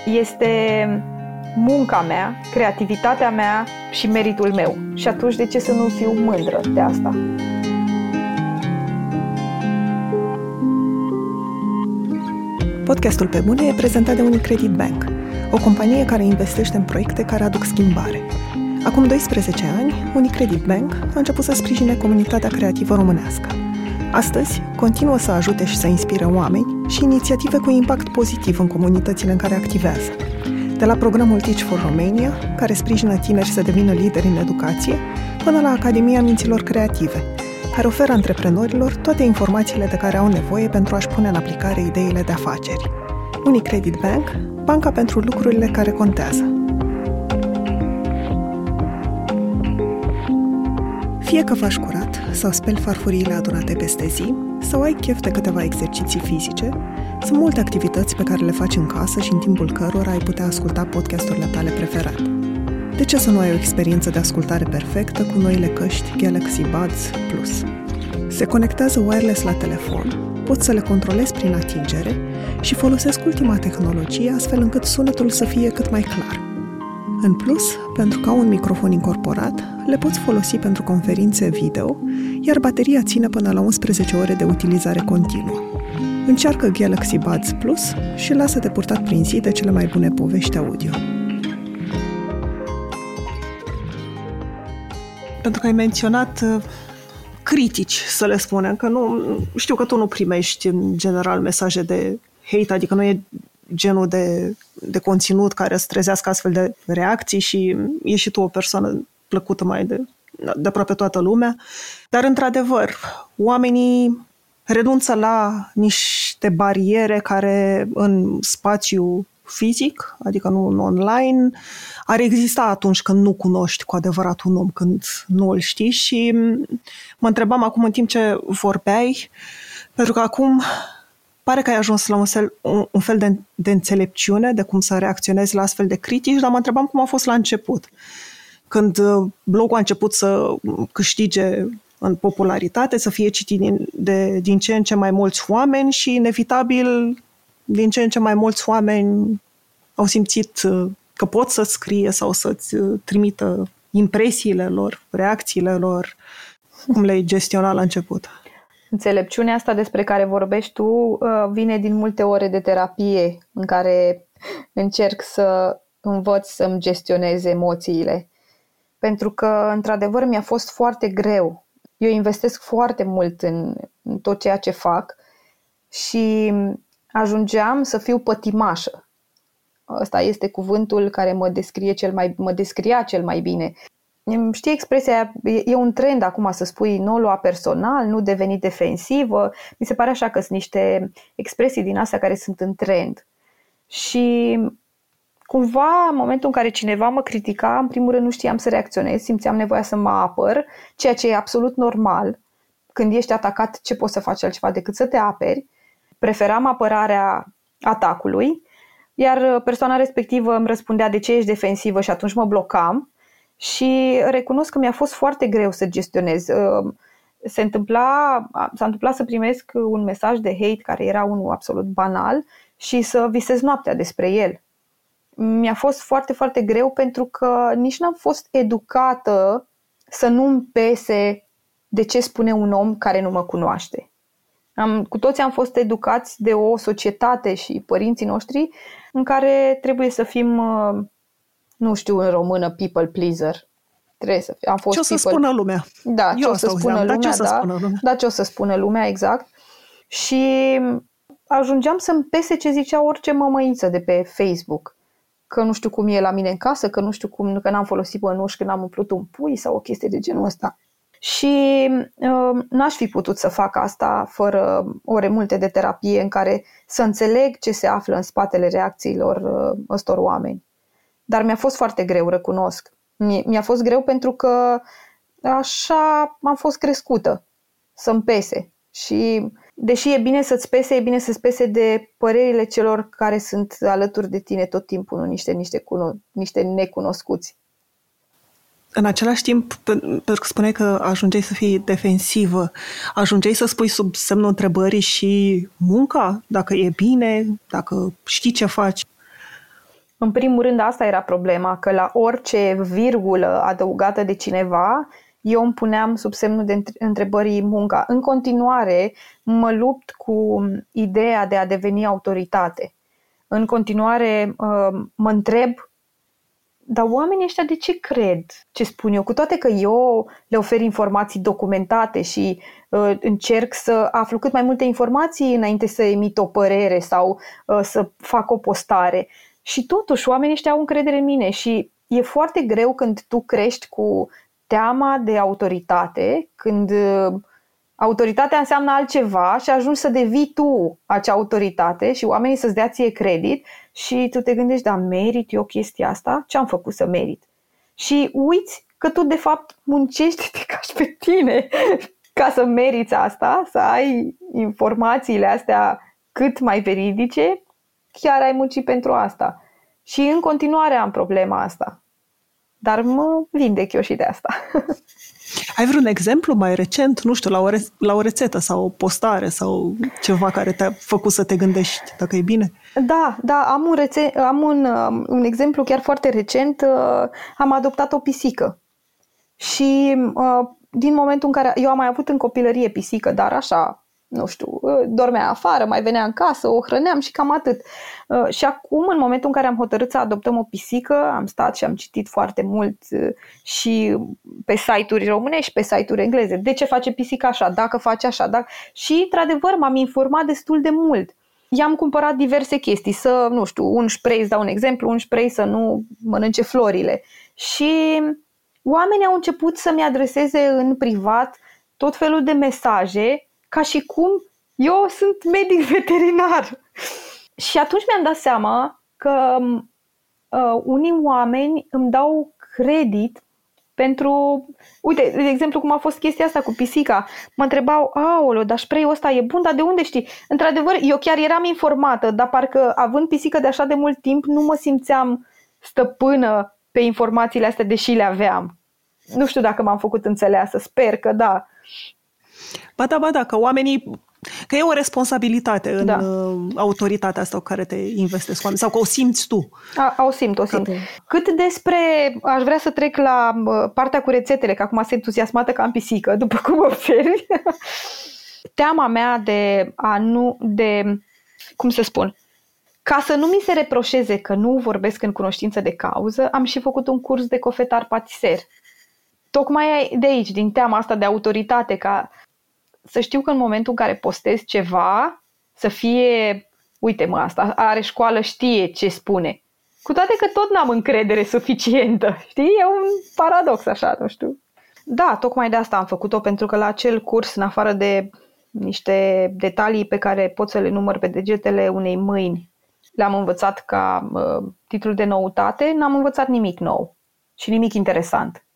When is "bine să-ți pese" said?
280.18-280.94, 281.00-281.66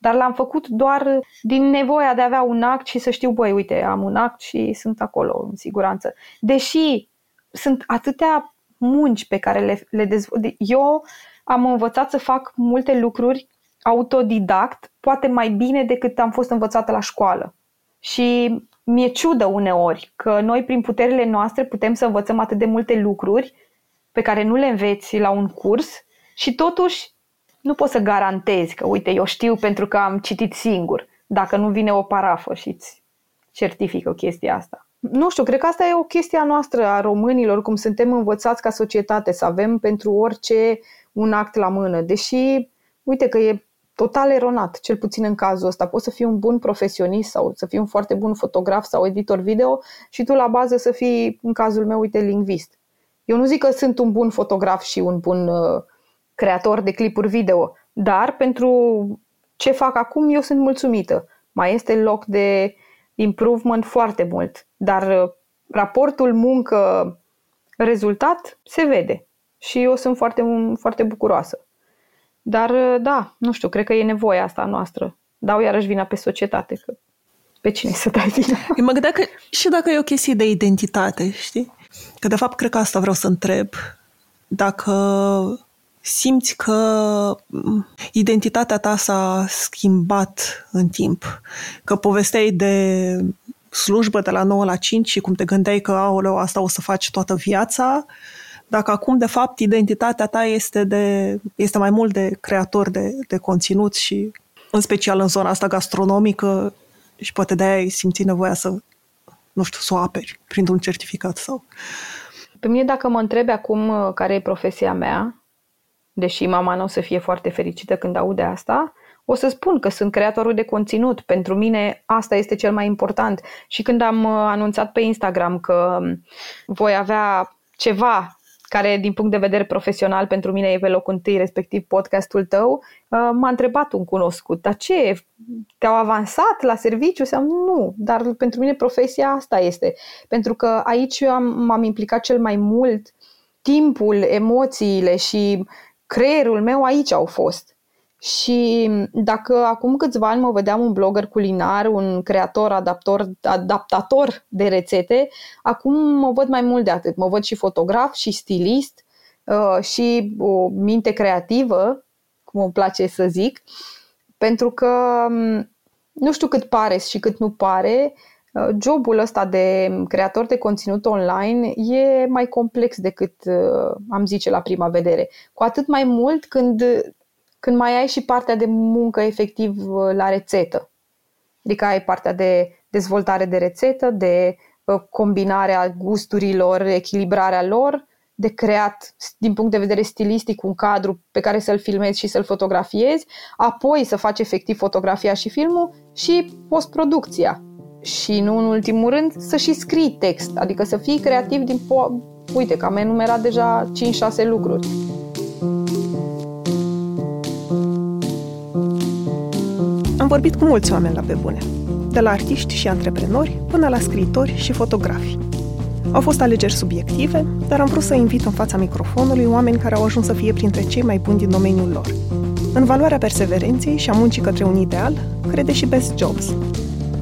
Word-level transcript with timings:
Dar 0.00 0.14
l-am 0.14 0.32
făcut 0.32 0.68
doar 0.68 1.20
din 1.42 1.70
nevoia 1.70 2.14
de 2.14 2.20
a 2.20 2.24
avea 2.24 2.42
un 2.42 2.62
act 2.62 2.86
și 2.86 2.98
să 2.98 3.10
știu, 3.10 3.30
băi, 3.30 3.52
uite, 3.52 3.82
am 3.82 4.02
un 4.02 4.16
act 4.16 4.40
și 4.40 4.72
sunt 4.72 5.00
acolo, 5.00 5.46
în 5.50 5.56
siguranță. 5.56 6.14
Deși 6.40 7.08
sunt 7.50 7.84
atâtea 7.86 8.54
munci 8.76 9.26
pe 9.28 9.38
care 9.38 9.60
le, 9.60 9.86
le 9.90 10.04
dezvolt. 10.04 10.54
Eu 10.58 11.04
am 11.44 11.66
învățat 11.66 12.10
să 12.10 12.18
fac 12.18 12.52
multe 12.56 12.98
lucruri 12.98 13.48
autodidact, 13.82 14.92
poate 15.00 15.26
mai 15.26 15.48
bine 15.48 15.84
decât 15.84 16.18
am 16.18 16.30
fost 16.30 16.50
învățată 16.50 16.92
la 16.92 17.00
școală. 17.00 17.54
Și 17.98 18.58
mi-e 18.84 19.08
ciudă 19.08 19.46
uneori 19.46 20.12
că 20.16 20.40
noi, 20.40 20.64
prin 20.64 20.80
puterile 20.80 21.24
noastre, 21.24 21.64
putem 21.64 21.94
să 21.94 22.04
învățăm 22.04 22.38
atât 22.38 22.58
de 22.58 22.64
multe 22.64 22.94
lucruri 22.94 23.54
pe 24.12 24.22
care 24.22 24.42
nu 24.42 24.54
le 24.54 24.66
înveți 24.66 25.18
la 25.18 25.30
un 25.30 25.48
curs 25.48 26.04
și 26.34 26.54
totuși 26.54 27.10
nu 27.60 27.74
poți 27.74 27.92
să 27.92 27.98
garantezi 27.98 28.74
că, 28.74 28.86
uite, 28.86 29.10
eu 29.10 29.24
știu 29.24 29.54
pentru 29.54 29.86
că 29.86 29.96
am 29.96 30.18
citit 30.18 30.52
singur, 30.52 31.06
dacă 31.26 31.56
nu 31.56 31.68
vine 31.68 31.92
o 31.92 32.02
parafă 32.02 32.54
și 32.54 32.68
îți 32.68 33.02
certifică 33.50 34.12
chestia 34.12 34.56
asta. 34.56 34.86
Nu 34.98 35.30
știu, 35.30 35.42
cred 35.42 35.58
că 35.58 35.66
asta 35.66 35.84
e 35.84 35.94
o 35.94 36.02
chestie 36.02 36.38
a 36.38 36.44
noastră, 36.44 36.86
a 36.86 37.00
românilor, 37.00 37.62
cum 37.62 37.76
suntem 37.76 38.12
învățați 38.12 38.62
ca 38.62 38.70
societate, 38.70 39.32
să 39.32 39.44
avem 39.44 39.78
pentru 39.78 40.12
orice 40.12 40.80
un 41.12 41.32
act 41.32 41.54
la 41.54 41.68
mână. 41.68 42.00
Deși, 42.00 42.68
uite 43.02 43.28
că 43.28 43.38
e 43.38 43.64
total 43.94 44.30
eronat, 44.30 44.80
cel 44.80 44.96
puțin 44.96 45.24
în 45.24 45.34
cazul 45.34 45.66
ăsta. 45.66 45.86
Poți 45.86 46.04
să 46.04 46.10
fii 46.10 46.24
un 46.24 46.38
bun 46.38 46.58
profesionist 46.58 47.30
sau 47.30 47.52
să 47.54 47.66
fii 47.66 47.78
un 47.78 47.86
foarte 47.86 48.14
bun 48.14 48.34
fotograf 48.34 48.84
sau 48.84 49.06
editor 49.06 49.38
video 49.38 49.80
și 50.10 50.24
tu 50.24 50.32
la 50.32 50.46
bază 50.46 50.76
să 50.76 50.92
fii, 50.92 51.38
în 51.42 51.52
cazul 51.52 51.86
meu, 51.86 52.00
uite, 52.00 52.18
lingvist. 52.18 52.78
Eu 53.24 53.36
nu 53.36 53.44
zic 53.44 53.62
că 53.62 53.70
sunt 53.70 53.98
un 53.98 54.12
bun 54.12 54.30
fotograf 54.30 54.82
și 54.82 54.98
un 54.98 55.18
bun 55.18 55.48
uh, 55.48 55.82
creator 56.40 56.80
de 56.80 56.90
clipuri 56.90 57.28
video, 57.28 57.76
dar 57.92 58.36
pentru 58.36 58.70
ce 59.56 59.70
fac 59.70 59.96
acum 59.96 60.34
eu 60.34 60.40
sunt 60.40 60.58
mulțumită. 60.58 61.28
Mai 61.52 61.74
este 61.74 61.96
loc 61.96 62.24
de 62.24 62.74
improvement 63.14 63.84
foarte 63.84 64.28
mult, 64.30 64.66
dar 64.76 65.22
uh, 65.22 65.30
raportul 65.70 66.34
muncă-rezultat 66.34 68.58
se 68.62 68.84
vede 68.84 69.26
și 69.58 69.82
eu 69.82 69.96
sunt 69.96 70.16
foarte, 70.16 70.44
foarte 70.78 71.02
bucuroasă. 71.02 71.66
Dar 72.42 72.70
uh, 72.70 72.96
da, 73.00 73.34
nu 73.38 73.52
știu, 73.52 73.68
cred 73.68 73.84
că 73.84 73.92
e 73.92 74.02
nevoia 74.02 74.42
asta 74.42 74.64
noastră. 74.64 75.16
Dau 75.38 75.60
iarăși 75.60 75.86
vina 75.86 76.04
pe 76.04 76.16
societate, 76.16 76.80
că 76.86 76.94
pe 77.60 77.70
cine 77.70 77.92
să 77.92 78.10
dai 78.10 78.28
vina? 78.28 78.58
Eu 78.76 78.84
mă 78.90 78.92
gândeam 78.92 79.12
că 79.12 79.22
și 79.50 79.68
dacă 79.68 79.90
e 79.90 79.98
o 79.98 80.02
chestie 80.02 80.34
de 80.34 80.50
identitate, 80.50 81.30
știi? 81.30 81.72
Că 82.18 82.28
de 82.28 82.36
fapt 82.36 82.56
cred 82.56 82.70
că 82.70 82.78
asta 82.78 83.00
vreau 83.00 83.14
să 83.14 83.26
întreb. 83.26 83.68
Dacă 84.46 84.92
simți 86.00 86.56
că 86.56 87.36
mm, 87.46 87.86
identitatea 88.12 88.78
ta 88.78 88.96
s-a 88.96 89.46
schimbat 89.48 90.68
în 90.70 90.88
timp, 90.88 91.40
că 91.84 91.96
povesteai 91.96 92.50
de 92.50 93.16
slujbă 93.70 94.20
de 94.20 94.30
la 94.30 94.42
9 94.42 94.64
la 94.64 94.76
5 94.76 95.08
și 95.08 95.20
cum 95.20 95.34
te 95.34 95.44
gândeai 95.44 95.80
că, 95.80 95.92
aoleu, 95.92 96.38
asta 96.38 96.60
o 96.60 96.68
să 96.68 96.80
faci 96.80 97.10
toată 97.10 97.34
viața, 97.34 98.06
dacă 98.70 98.90
acum, 98.90 99.18
de 99.18 99.26
fapt, 99.26 99.58
identitatea 99.58 100.26
ta 100.26 100.44
este, 100.44 100.84
de, 100.84 101.36
este 101.54 101.78
mai 101.78 101.90
mult 101.90 102.12
de 102.12 102.36
creator 102.40 102.90
de, 102.90 103.14
de 103.28 103.36
conținut 103.36 103.94
și, 103.94 104.32
în 104.70 104.80
special 104.80 105.20
în 105.20 105.28
zona 105.28 105.48
asta 105.48 105.66
gastronomică, 105.66 106.74
și 107.16 107.32
poate 107.32 107.54
de-aia 107.54 107.74
ai 107.74 107.88
simțit 107.88 108.26
nevoia 108.26 108.54
să, 108.54 108.68
nu 109.52 109.62
știu, 109.62 109.80
să 109.80 109.94
o 109.94 109.96
aperi 109.96 110.40
printr-un 110.48 110.78
certificat 110.78 111.36
sau... 111.36 111.64
Pe 112.60 112.68
mine, 112.68 112.84
dacă 112.84 113.08
mă 113.08 113.18
întrebi 113.18 113.50
acum 113.50 113.88
uh, 113.88 114.12
care 114.14 114.34
e 114.34 114.40
profesia 114.40 114.92
mea, 114.92 115.39
deși 116.20 116.46
mama 116.46 116.74
nu 116.74 116.82
o 116.82 116.86
să 116.86 117.00
fie 117.00 117.18
foarte 117.18 117.50
fericită 117.50 117.96
când 117.96 118.16
aude 118.16 118.42
asta, 118.42 118.92
o 119.24 119.34
să 119.34 119.48
spun 119.48 119.78
că 119.78 119.88
sunt 119.88 120.12
creatorul 120.12 120.54
de 120.54 120.64
conținut. 120.64 121.20
Pentru 121.20 121.54
mine 121.54 122.02
asta 122.06 122.34
este 122.36 122.54
cel 122.54 122.72
mai 122.72 122.86
important. 122.86 123.40
Și 123.68 123.82
când 123.82 124.00
am 124.00 124.24
uh, 124.24 124.30
anunțat 124.30 124.92
pe 124.92 125.00
Instagram 125.00 125.58
că 125.58 125.98
um, 126.00 126.24
voi 126.66 126.96
avea 126.96 127.56
ceva 127.76 128.40
care 128.68 128.96
din 128.96 129.12
punct 129.12 129.30
de 129.30 129.36
vedere 129.36 129.64
profesional 129.64 130.26
pentru 130.26 130.52
mine 130.52 130.68
e 130.68 130.78
pe 130.78 130.88
locul 130.88 131.12
întâi, 131.12 131.36
respectiv 131.36 131.82
podcastul 131.86 132.44
tău, 132.44 132.72
uh, 133.08 133.30
m-a 133.32 133.48
întrebat 133.48 133.92
un 133.92 134.04
cunoscut, 134.04 134.62
dar 134.62 134.76
ce, 134.76 135.24
te-au 135.78 135.94
avansat 135.94 136.62
la 136.62 136.76
serviciu? 136.76 137.24
Sau 137.24 137.42
nu, 137.42 137.94
dar 137.96 138.22
pentru 138.38 138.60
mine 138.60 138.74
profesia 138.74 139.28
asta 139.28 139.58
este. 139.58 139.94
Pentru 140.28 140.54
că 140.54 140.66
aici 140.84 141.20
eu 141.20 141.30
am, 141.30 141.44
m-am 141.44 141.82
implicat 141.82 142.20
cel 142.20 142.40
mai 142.40 142.56
mult 142.56 143.14
timpul, 143.62 144.14
emoțiile 144.14 145.16
și 145.16 145.64
creierul 146.10 146.62
meu 146.62 146.82
aici 146.82 147.12
au 147.12 147.24
fost. 147.24 147.76
Și 148.20 148.90
dacă 149.12 149.64
acum 149.64 149.96
câțiva 149.96 150.28
ani 150.28 150.40
mă 150.40 150.50
vedeam 150.50 150.80
un 150.80 150.92
blogger 150.92 151.26
culinar, 151.26 151.86
un 151.86 152.22
creator, 152.22 152.72
adaptor, 152.72 153.30
adaptator 153.42 154.44
de 154.48 154.68
rețete, 154.68 155.28
acum 155.62 155.94
mă 155.94 156.32
văd 156.32 156.48
mai 156.48 156.60
mult 156.60 156.84
de 156.84 156.90
atât. 156.90 157.16
Mă 157.16 157.28
văd 157.28 157.42
și 157.42 157.54
fotograf, 157.54 158.14
și 158.14 158.30
stilist, 158.30 159.04
uh, 159.44 159.82
și 159.82 160.36
o 160.38 160.68
minte 160.68 161.12
creativă, 161.12 162.04
cum 162.44 162.62
îmi 162.62 162.72
place 162.72 163.06
să 163.06 163.26
zic, 163.28 163.62
pentru 164.38 164.70
că 164.70 165.26
um, 165.28 165.70
nu 166.12 166.32
știu 166.32 166.46
cât 166.46 166.64
pare 166.64 166.96
și 166.96 167.18
cât 167.18 167.38
nu 167.38 167.50
pare, 167.50 168.12
uh, 168.14 168.20
jobul 168.78 169.18
ăsta 169.18 169.44
de 169.46 169.90
creator 170.08 170.46
de 170.46 170.58
conținut 170.58 171.06
online 171.06 171.72
e 171.76 172.26
mai 172.26 172.46
complex 172.46 173.00
decât 173.00 173.34
uh, 173.44 173.96
am 174.08 174.26
zice 174.26 174.50
la 174.50 174.60
prima 174.60 174.88
vedere. 174.88 175.28
Cu 175.52 175.62
atât 175.62 175.86
mai 175.86 176.04
mult 176.04 176.46
când 176.46 176.82
când 177.60 177.76
mai 177.76 177.98
ai 177.98 178.06
și 178.06 178.24
partea 178.24 178.56
de 178.56 178.64
muncă 178.66 179.20
efectiv 179.20 179.92
uh, 179.92 180.14
la 180.14 180.28
rețetă. 180.28 180.90
Adică 181.64 181.84
ai 181.84 182.02
partea 182.02 182.32
de 182.32 182.70
dezvoltare 182.88 183.44
de 183.44 183.56
rețetă, 183.56 184.10
de 184.10 184.56
uh, 184.84 185.00
combinarea 185.10 185.88
gusturilor, 185.88 186.80
echilibrarea 186.80 187.62
lor, 187.62 188.08
de 188.34 188.48
creat 188.48 189.14
din 189.38 189.54
punct 189.54 189.70
de 189.70 189.78
vedere 189.78 190.02
stilistic 190.02 190.62
un 190.62 190.74
cadru 190.74 191.20
pe 191.30 191.40
care 191.40 191.58
să-l 191.58 191.78
filmezi 191.78 192.18
și 192.18 192.26
să-l 192.26 192.44
fotografiezi, 192.44 193.26
apoi 193.56 194.04
să 194.04 194.16
faci 194.16 194.38
efectiv 194.38 194.76
fotografia 194.76 195.34
și 195.34 195.48
filmul 195.48 195.94
și 196.14 196.58
postproducția. 196.68 197.62
Și 198.00 198.40
nu 198.40 198.58
în 198.58 198.64
ultimul 198.64 199.10
rând 199.10 199.32
să 199.38 199.56
și 199.56 199.74
scrii 199.74 200.16
text, 200.18 200.50
adică 200.56 200.84
să 200.84 200.96
fii 200.96 201.18
creativ 201.18 201.60
din 201.60 201.76
po- 201.76 202.28
Uite 202.54 202.76
că 202.76 202.86
am 202.86 202.96
enumerat 202.96 203.40
deja 203.40 203.90
5-6 203.92 204.44
lucruri. 204.44 204.88
vorbit 210.30 210.54
cu 210.54 210.64
mulți 210.64 210.92
oameni 210.92 211.14
la 211.14 211.20
pe 211.26 211.34
bune, 211.34 211.58
de 212.10 212.20
la 212.20 212.30
artiști 212.30 212.74
și 212.74 212.88
antreprenori 212.88 213.58
până 213.70 213.88
la 213.88 213.98
scriitori 213.98 214.54
și 214.56 214.72
fotografi. 214.72 215.38
Au 216.10 216.20
fost 216.20 216.40
alegeri 216.40 216.72
subiective, 216.72 217.46
dar 217.68 217.80
am 217.80 217.86
vrut 217.86 218.02
să 218.02 218.14
invit 218.14 218.44
în 218.44 218.50
fața 218.52 218.76
microfonului 218.76 219.44
oameni 219.44 219.78
care 219.78 219.94
au 219.94 220.04
ajuns 220.04 220.26
să 220.26 220.32
fie 220.32 220.52
printre 220.52 220.82
cei 220.82 221.02
mai 221.02 221.18
buni 221.18 221.38
din 221.38 221.50
domeniul 221.50 221.90
lor. 221.92 222.14
În 222.74 222.84
valoarea 222.84 223.18
perseverenței 223.18 223.96
și 223.96 224.10
a 224.10 224.12
muncii 224.12 224.42
către 224.42 224.64
un 224.64 224.76
ideal, 224.76 225.12
crede 225.50 225.72
și 225.72 225.86
Best 225.86 226.12
Jobs. 226.16 226.54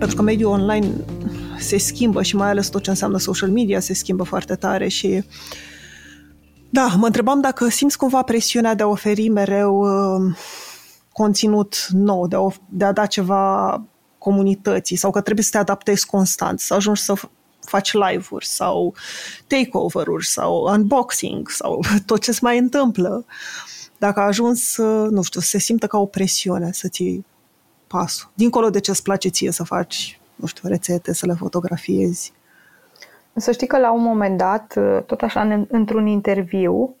Pentru 0.00 0.18
că 0.18 0.22
mediul 0.22 0.50
online 0.50 0.92
se 1.58 1.78
schimbă 1.78 2.22
și 2.22 2.36
mai 2.36 2.48
ales 2.48 2.68
tot 2.68 2.82
ce 2.82 2.90
înseamnă 2.90 3.18
social 3.18 3.50
media 3.50 3.80
se 3.80 3.94
schimbă 3.94 4.24
foarte 4.24 4.54
tare 4.54 4.88
și 4.88 5.24
Da, 6.70 6.86
mă 6.86 7.06
întrebam 7.06 7.40
dacă 7.40 7.68
simți 7.68 7.96
cumva 7.96 8.22
presiunea 8.22 8.74
de 8.74 8.82
a 8.82 8.86
oferi 8.86 9.28
mereu 9.28 9.80
uh, 9.80 10.36
conținut 11.12 11.86
nou, 11.88 12.26
de 12.26 12.36
a, 12.36 12.46
de 12.68 12.84
a 12.84 12.92
da 12.92 13.06
ceva 13.06 13.82
comunității 14.18 14.96
sau 14.96 15.10
că 15.10 15.20
trebuie 15.20 15.44
să 15.44 15.50
te 15.50 15.58
adaptezi 15.58 16.06
constant, 16.06 16.60
să 16.60 16.74
ajungi 16.74 17.02
să 17.02 17.14
faci 17.60 17.92
live-uri 17.92 18.46
sau 18.46 18.94
takeover-uri 19.46 20.26
sau 20.26 20.72
unboxing 20.72 21.50
sau 21.50 21.84
tot 22.06 22.22
ce 22.22 22.32
se 22.32 22.38
mai 22.42 22.58
întâmplă. 22.58 23.24
Dacă 23.98 24.20
a 24.20 24.26
ajuns, 24.26 24.76
nu 25.10 25.22
știu, 25.22 25.40
se 25.40 25.58
simtă 25.58 25.86
ca 25.86 25.98
o 25.98 26.06
presiune 26.06 26.72
să 26.72 26.88
ții 26.88 27.24
pasul. 27.98 28.30
Dincolo 28.34 28.70
de 28.70 28.80
ce 28.80 28.90
îți 28.90 29.02
place 29.02 29.28
ție 29.28 29.50
să 29.50 29.64
faci, 29.64 30.20
nu 30.34 30.46
știu, 30.46 30.68
rețete, 30.68 31.14
să 31.14 31.26
le 31.26 31.32
fotografiezi. 31.32 32.32
Să 33.34 33.52
știi 33.52 33.66
că 33.66 33.78
la 33.78 33.92
un 33.92 34.02
moment 34.02 34.38
dat, 34.38 34.78
tot 35.06 35.22
așa, 35.22 35.64
într-un 35.68 36.06
interviu, 36.06 36.96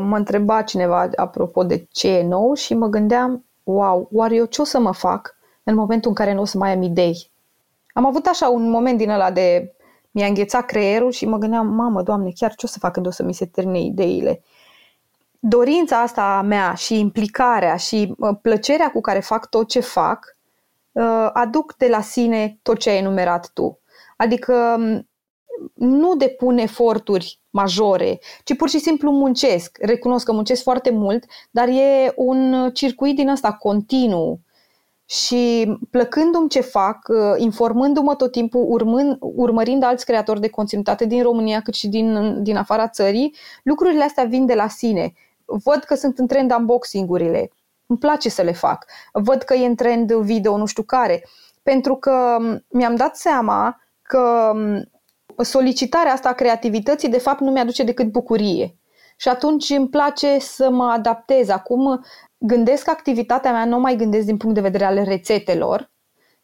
mă 0.00 0.16
întreba 0.16 0.62
cineva 0.62 1.10
apropo 1.16 1.64
de 1.64 1.86
ce 1.90 2.08
e 2.08 2.22
nou 2.22 2.54
și 2.54 2.74
mă 2.74 2.86
gândeam, 2.86 3.44
wow, 3.62 4.08
oare 4.12 4.34
eu 4.34 4.44
ce 4.44 4.60
o 4.60 4.64
să 4.64 4.78
mă 4.78 4.92
fac 4.92 5.36
în 5.62 5.74
momentul 5.74 6.08
în 6.08 6.16
care 6.16 6.34
nu 6.34 6.40
o 6.40 6.44
să 6.44 6.58
mai 6.58 6.72
am 6.72 6.82
idei? 6.82 7.30
Am 7.92 8.06
avut 8.06 8.26
așa 8.26 8.48
un 8.48 8.70
moment 8.70 8.98
din 8.98 9.10
ăla 9.10 9.30
de 9.30 9.72
mi-a 10.10 10.26
înghețat 10.26 10.66
creierul 10.66 11.10
și 11.10 11.26
mă 11.26 11.36
gândeam, 11.36 11.66
mamă, 11.66 12.02
doamne, 12.02 12.30
chiar 12.34 12.54
ce 12.54 12.66
o 12.66 12.68
să 12.68 12.78
fac 12.78 12.92
când 12.92 13.06
o 13.06 13.10
să 13.10 13.22
mi 13.22 13.34
se 13.34 13.46
termine 13.46 13.80
ideile? 13.80 14.42
Dorința 15.38 16.00
asta 16.00 16.36
a 16.36 16.42
mea 16.42 16.74
și 16.74 16.98
implicarea 16.98 17.76
și 17.76 18.14
plăcerea 18.42 18.90
cu 18.90 19.00
care 19.00 19.20
fac 19.20 19.48
tot 19.48 19.68
ce 19.68 19.80
fac 19.80 20.36
uh, 20.92 21.30
aduc 21.32 21.76
de 21.76 21.86
la 21.88 22.00
sine 22.00 22.58
tot 22.62 22.78
ce 22.78 22.90
ai 22.90 22.98
enumerat 22.98 23.50
tu. 23.54 23.78
Adică 24.16 24.76
nu 25.74 26.14
depun 26.14 26.58
eforturi 26.58 27.40
majore, 27.50 28.18
ci 28.44 28.56
pur 28.56 28.68
și 28.68 28.78
simplu 28.78 29.10
muncesc. 29.10 29.78
Recunosc 29.80 30.24
că 30.24 30.32
muncesc 30.32 30.62
foarte 30.62 30.90
mult, 30.90 31.24
dar 31.50 31.68
e 31.68 32.12
un 32.16 32.70
circuit 32.72 33.16
din 33.16 33.28
ăsta 33.28 33.52
continuu 33.52 34.40
și 35.10 35.72
plăcându-mi 35.90 36.48
ce 36.48 36.60
fac, 36.60 37.08
uh, 37.08 37.16
informându-mă 37.36 38.14
tot 38.14 38.32
timpul, 38.32 38.64
urmând, 38.68 39.16
urmărind 39.20 39.82
alți 39.82 40.04
creatori 40.04 40.40
de 40.40 40.48
conținut, 40.48 40.88
atât 40.88 41.08
din 41.08 41.22
România 41.22 41.60
cât 41.60 41.74
și 41.74 41.88
din, 41.88 42.42
din 42.42 42.56
afara 42.56 42.88
țării, 42.88 43.34
lucrurile 43.62 44.02
astea 44.02 44.24
vin 44.24 44.46
de 44.46 44.54
la 44.54 44.68
sine. 44.68 45.12
Văd 45.50 45.84
că 45.84 45.94
sunt 45.94 46.18
în 46.18 46.26
trend 46.26 46.52
unboxing-urile, 46.52 47.50
îmi 47.86 47.98
place 47.98 48.28
să 48.28 48.42
le 48.42 48.52
fac. 48.52 48.84
Văd 49.12 49.42
că 49.42 49.54
e 49.54 49.66
în 49.66 49.74
trend 49.74 50.12
video 50.12 50.56
nu 50.56 50.66
știu 50.66 50.82
care. 50.82 51.24
Pentru 51.62 51.96
că 51.96 52.36
mi-am 52.68 52.94
dat 52.94 53.16
seama 53.16 53.82
că 54.02 54.52
solicitarea 55.36 56.12
asta 56.12 56.28
a 56.28 56.32
creativității 56.32 57.08
de 57.08 57.18
fapt 57.18 57.40
nu 57.40 57.50
mi-aduce 57.50 57.82
decât 57.82 58.10
bucurie. 58.10 58.76
Și 59.16 59.28
atunci 59.28 59.70
îmi 59.70 59.88
place 59.88 60.38
să 60.38 60.70
mă 60.70 60.84
adaptez. 60.84 61.48
Acum 61.48 62.04
gândesc 62.38 62.88
activitatea 62.88 63.52
mea, 63.52 63.64
nu 63.64 63.78
mai 63.78 63.96
gândesc 63.96 64.26
din 64.26 64.36
punct 64.36 64.54
de 64.54 64.60
vedere 64.60 64.84
al 64.84 65.04
rețetelor, 65.04 65.90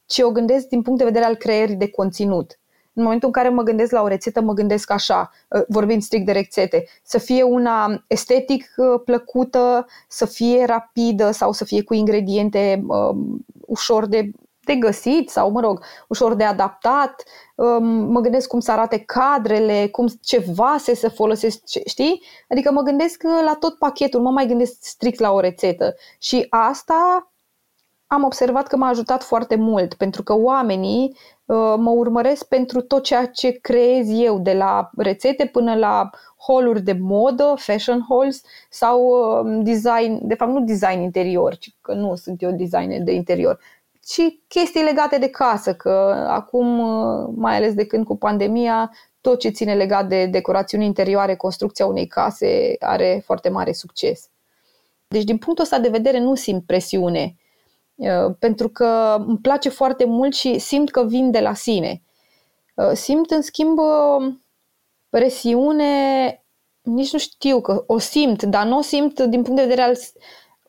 ci 0.06 0.18
o 0.18 0.30
gândesc 0.30 0.66
din 0.66 0.82
punct 0.82 0.98
de 0.98 1.04
vedere 1.04 1.24
al 1.24 1.36
creierii 1.36 1.76
de 1.76 1.90
conținut. 1.90 2.58
În 2.94 3.02
momentul 3.02 3.28
în 3.28 3.32
care 3.32 3.48
mă 3.48 3.62
gândesc 3.62 3.92
la 3.92 4.02
o 4.02 4.06
rețetă, 4.06 4.40
mă 4.40 4.52
gândesc 4.52 4.90
așa, 4.90 5.30
uh, 5.48 5.62
vorbind 5.68 6.02
strict 6.02 6.26
de 6.26 6.32
rețete, 6.32 6.86
să 7.02 7.18
fie 7.18 7.42
una 7.42 8.04
estetic 8.06 8.74
uh, 8.76 9.00
plăcută, 9.04 9.86
să 10.08 10.26
fie 10.26 10.64
rapidă 10.64 11.30
sau 11.30 11.52
să 11.52 11.64
fie 11.64 11.82
cu 11.82 11.94
ingrediente 11.94 12.84
uh, 12.86 13.16
ușor 13.66 14.06
de 14.06 14.30
de 14.64 14.74
găsit 14.74 15.30
sau, 15.30 15.50
mă 15.50 15.60
rog, 15.60 15.84
ușor 16.08 16.34
de 16.34 16.44
adaptat. 16.44 17.22
Um, 17.54 17.84
mă 17.86 18.20
gândesc 18.20 18.48
cum 18.48 18.60
să 18.60 18.72
arate 18.72 18.98
cadrele, 18.98 19.88
cum, 19.88 20.06
ce 20.22 20.44
vase 20.54 20.94
să 20.94 21.08
folosesc, 21.08 21.62
știi? 21.86 22.22
Adică 22.48 22.72
mă 22.72 22.82
gândesc 22.82 23.22
la 23.22 23.56
tot 23.60 23.78
pachetul, 23.78 24.20
mă 24.20 24.30
mai 24.30 24.46
gândesc 24.46 24.76
strict 24.80 25.18
la 25.18 25.32
o 25.32 25.40
rețetă. 25.40 25.94
Și 26.18 26.46
asta 26.48 27.30
am 28.06 28.24
observat 28.24 28.66
că 28.66 28.76
m-a 28.76 28.88
ajutat 28.88 29.22
foarte 29.22 29.56
mult, 29.56 29.94
pentru 29.94 30.22
că 30.22 30.34
oamenii 30.34 31.08
uh, 31.10 31.16
mă 31.76 31.90
urmăresc 31.90 32.48
pentru 32.48 32.80
tot 32.80 33.02
ceea 33.02 33.26
ce 33.26 33.50
creez 33.50 34.20
eu, 34.20 34.38
de 34.38 34.52
la 34.52 34.90
rețete 34.96 35.46
până 35.46 35.74
la 35.74 36.10
holuri 36.36 36.82
de 36.82 36.92
modă, 37.00 37.54
fashion 37.56 38.04
halls 38.08 38.42
sau 38.70 39.08
um, 39.08 39.62
design, 39.62 40.26
de 40.26 40.34
fapt 40.34 40.52
nu 40.52 40.60
design 40.60 41.00
interior, 41.00 41.56
ci 41.56 41.74
că 41.80 41.92
nu 41.92 42.14
sunt 42.14 42.42
eu 42.42 42.50
designer 42.50 43.02
de 43.02 43.12
interior, 43.12 43.58
ci 44.02 44.20
chestii 44.48 44.82
legate 44.82 45.18
de 45.18 45.28
casă, 45.28 45.74
că 45.74 45.90
acum, 46.28 46.66
mai 47.36 47.56
ales 47.56 47.74
de 47.74 47.86
când 47.86 48.04
cu 48.04 48.16
pandemia, 48.16 48.90
tot 49.20 49.38
ce 49.38 49.48
ține 49.48 49.74
legat 49.74 50.08
de 50.08 50.26
decorațiuni 50.26 50.84
interioare, 50.84 51.36
construcția 51.36 51.86
unei 51.86 52.06
case 52.06 52.76
are 52.78 53.22
foarte 53.24 53.48
mare 53.48 53.72
succes. 53.72 54.28
Deci, 55.08 55.24
din 55.24 55.38
punctul 55.38 55.64
ăsta 55.64 55.78
de 55.78 55.88
vedere, 55.88 56.18
nu 56.18 56.34
simt 56.34 56.66
presiune, 56.66 57.36
uh, 57.36 57.43
pentru 58.38 58.68
că 58.68 59.16
îmi 59.26 59.38
place 59.38 59.68
foarte 59.68 60.04
mult 60.04 60.34
și 60.34 60.58
simt 60.58 60.90
că 60.90 61.04
vin 61.04 61.30
de 61.30 61.40
la 61.40 61.54
sine. 61.54 62.02
Uh, 62.74 62.90
simt, 62.92 63.30
în 63.30 63.42
schimb, 63.42 63.78
uh, 63.78 64.34
presiune, 65.08 66.44
nici 66.82 67.12
nu 67.12 67.18
știu 67.18 67.60
că 67.60 67.84
o 67.86 67.98
simt, 67.98 68.42
dar 68.42 68.66
nu 68.66 68.78
o 68.78 68.80
simt 68.80 69.20
din 69.20 69.42
punct 69.42 69.56
de 69.56 69.62
vedere 69.62 69.82
al 69.82 69.96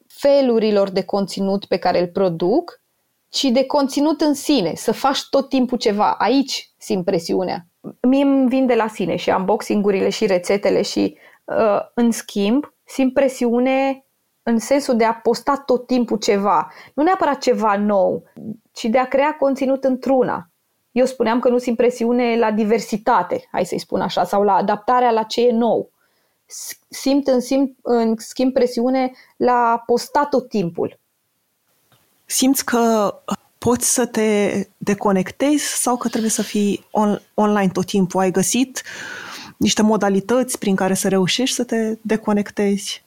felurilor 0.08 0.90
de 0.90 1.04
conținut 1.04 1.66
pe 1.66 1.78
care 1.78 2.00
îl 2.00 2.08
produc, 2.08 2.82
ci 3.30 3.44
de 3.44 3.66
conținut 3.66 4.22
în 4.22 4.34
sine, 4.34 4.74
să 4.76 4.92
faci 4.92 5.20
tot 5.30 5.50
timpul 5.50 5.78
ceva. 5.78 6.12
Aici 6.12 6.74
simt 6.78 7.06
presiunea. 7.06 7.68
Mie 8.02 8.24
îmi 8.24 8.48
vin 8.48 8.66
de 8.66 8.76
la 8.76 8.88
sine 8.88 9.16
și 9.16 9.30
unboxing-urile 9.30 10.10
și 10.10 10.26
rețetele 10.26 10.82
și 10.82 11.18
uh, 11.44 11.80
în 11.94 12.12
schimb 12.12 12.74
simt 12.84 13.14
presiune 13.14 14.05
în 14.46 14.60
sensul 14.60 14.96
de 14.96 15.04
a 15.04 15.14
posta 15.14 15.64
tot 15.66 15.88
timpul 15.88 16.18
ceva. 16.18 16.72
Nu 16.94 17.04
neapărat 17.04 17.38
ceva 17.38 17.78
nou, 17.78 18.24
ci 18.72 18.84
de 18.84 18.98
a 18.98 19.08
crea 19.08 19.36
conținut 19.40 19.84
într-una. 19.84 20.50
Eu 20.92 21.06
spuneam 21.06 21.40
că 21.40 21.50
nu 21.50 21.58
simt 21.58 21.78
presiune 21.78 22.38
la 22.38 22.52
diversitate, 22.52 23.48
hai 23.52 23.66
să-i 23.66 23.80
spun 23.80 24.02
așa, 24.02 24.24
sau 24.24 24.44
la 24.44 24.54
adaptarea 24.54 25.12
la 25.12 25.24
ce 25.24 25.48
e 25.48 25.52
nou. 25.52 25.90
Simt 26.90 27.28
în, 27.28 27.40
simt, 27.40 27.78
în 27.82 28.16
schimb 28.18 28.54
presiune 28.54 29.12
la 29.38 29.84
posta 29.86 30.26
tot 30.26 30.50
timpul 30.50 31.00
simți 32.26 32.66
că 32.66 33.16
poți 33.58 33.94
să 33.94 34.06
te 34.06 34.52
deconectezi 34.78 35.82
sau 35.82 35.98
că 35.98 36.08
trebuie 36.08 36.32
să 36.32 36.42
fii 36.42 36.86
on, 36.92 37.22
online 37.34 37.72
tot 37.72 37.86
timpul? 37.86 38.20
Ai 38.20 38.32
găsit 38.32 38.84
niște 39.58 39.82
modalități 39.82 40.58
prin 40.58 40.76
care 40.76 40.94
să 40.94 41.08
reușești 41.08 41.56
să 41.56 41.64
te 41.64 41.98
deconectezi? 42.02 43.04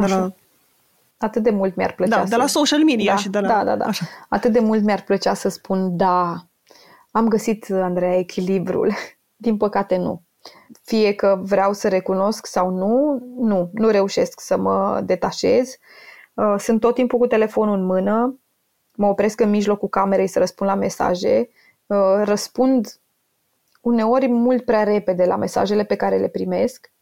De 0.00 0.06
la... 0.06 0.32
Atât 1.20 1.42
de 1.42 1.50
mult 1.50 1.76
mi-ar 1.76 1.92
plăcea 1.92 2.16
da, 2.16 2.22
să... 2.22 2.28
de 2.28 2.36
la 2.36 2.46
social 2.46 2.84
media 2.84 3.12
da, 3.12 3.18
și 3.18 3.28
de 3.28 3.38
la... 3.38 3.48
Da, 3.48 3.64
da, 3.64 3.76
da. 3.76 3.84
Așa. 3.84 4.06
Atât 4.28 4.52
de 4.52 4.60
mult 4.60 4.82
mi-ar 4.82 5.02
plăcea 5.02 5.34
să 5.34 5.48
spun 5.48 5.96
da, 5.96 6.50
am 7.10 7.28
găsit, 7.28 7.70
Andreea, 7.70 8.18
echilibrul. 8.18 8.92
Din 9.36 9.56
păcate 9.56 9.96
nu. 9.96 10.22
Fie 10.82 11.14
că 11.14 11.40
vreau 11.42 11.72
să 11.72 11.88
recunosc 11.88 12.46
sau 12.46 12.70
nu, 12.70 13.22
nu, 13.36 13.70
nu 13.72 13.88
reușesc 13.88 14.40
să 14.40 14.56
mă 14.56 15.00
detașez. 15.04 15.76
Uh, 16.34 16.54
sunt 16.58 16.80
tot 16.80 16.94
timpul 16.94 17.18
cu 17.18 17.26
telefonul 17.26 17.74
în 17.74 17.84
mână, 17.84 18.38
mă 18.94 19.06
opresc 19.06 19.40
în 19.40 19.50
mijlocul 19.50 19.88
camerei 19.88 20.26
să 20.26 20.38
răspund 20.38 20.70
la 20.70 20.76
mesaje, 20.76 21.48
uh, 21.86 22.22
răspund 22.24 23.00
uneori 23.80 24.28
mult 24.28 24.64
prea 24.64 24.82
repede 24.82 25.24
la 25.24 25.36
mesajele 25.36 25.84
pe 25.84 25.96
care 25.96 26.16
le 26.16 26.28
primesc 26.28 26.92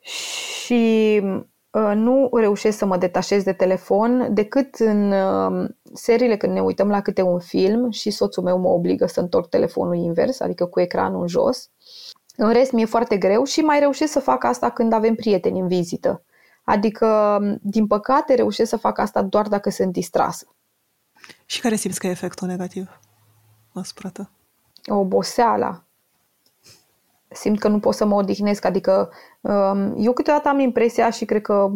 și 0.00 1.20
uh, 1.22 1.40
nu 1.78 2.28
reușesc 2.32 2.78
să 2.78 2.86
mă 2.86 2.96
detașez 2.96 3.42
de 3.42 3.52
telefon 3.52 4.28
decât 4.34 4.74
în 4.74 5.12
uh, 5.12 5.68
seriile 5.92 6.36
când 6.36 6.52
ne 6.52 6.60
uităm 6.60 6.88
la 6.88 7.00
câte 7.00 7.22
un 7.22 7.38
film 7.38 7.90
și 7.90 8.10
soțul 8.10 8.42
meu 8.42 8.58
mă 8.58 8.68
obligă 8.68 9.06
să 9.06 9.20
întorc 9.20 9.48
telefonul 9.48 9.94
invers, 9.94 10.40
adică 10.40 10.66
cu 10.66 10.80
ecranul 10.80 11.20
în 11.20 11.26
jos. 11.26 11.70
În 12.36 12.52
rest 12.52 12.72
mi-e 12.72 12.84
foarte 12.84 13.16
greu 13.16 13.44
și 13.44 13.60
mai 13.60 13.78
reușesc 13.78 14.12
să 14.12 14.20
fac 14.20 14.44
asta 14.44 14.70
când 14.70 14.92
avem 14.92 15.14
prieteni 15.14 15.60
în 15.60 15.68
vizită. 15.68 16.24
Adică, 16.64 17.38
din 17.62 17.86
păcate, 17.86 18.34
reușesc 18.34 18.68
să 18.68 18.76
fac 18.76 18.98
asta 18.98 19.22
doar 19.22 19.48
dacă 19.48 19.70
sunt 19.70 19.92
distrasă. 19.92 20.46
Și 21.44 21.60
care 21.60 21.74
simți 21.74 21.98
că 21.98 22.06
e 22.06 22.10
efectul 22.10 22.48
negativ 22.48 23.00
asupra 23.72 24.08
ta? 24.08 24.30
Oboseala. 24.86 25.83
Simt 27.34 27.58
că 27.58 27.68
nu 27.68 27.78
pot 27.78 27.94
să 27.94 28.04
mă 28.04 28.14
odihnesc, 28.14 28.64
adică 28.64 29.10
um, 29.40 29.94
eu 29.98 30.12
câteodată 30.12 30.48
am 30.48 30.58
impresia 30.58 31.10
și 31.10 31.24
cred 31.24 31.42
că 31.42 31.70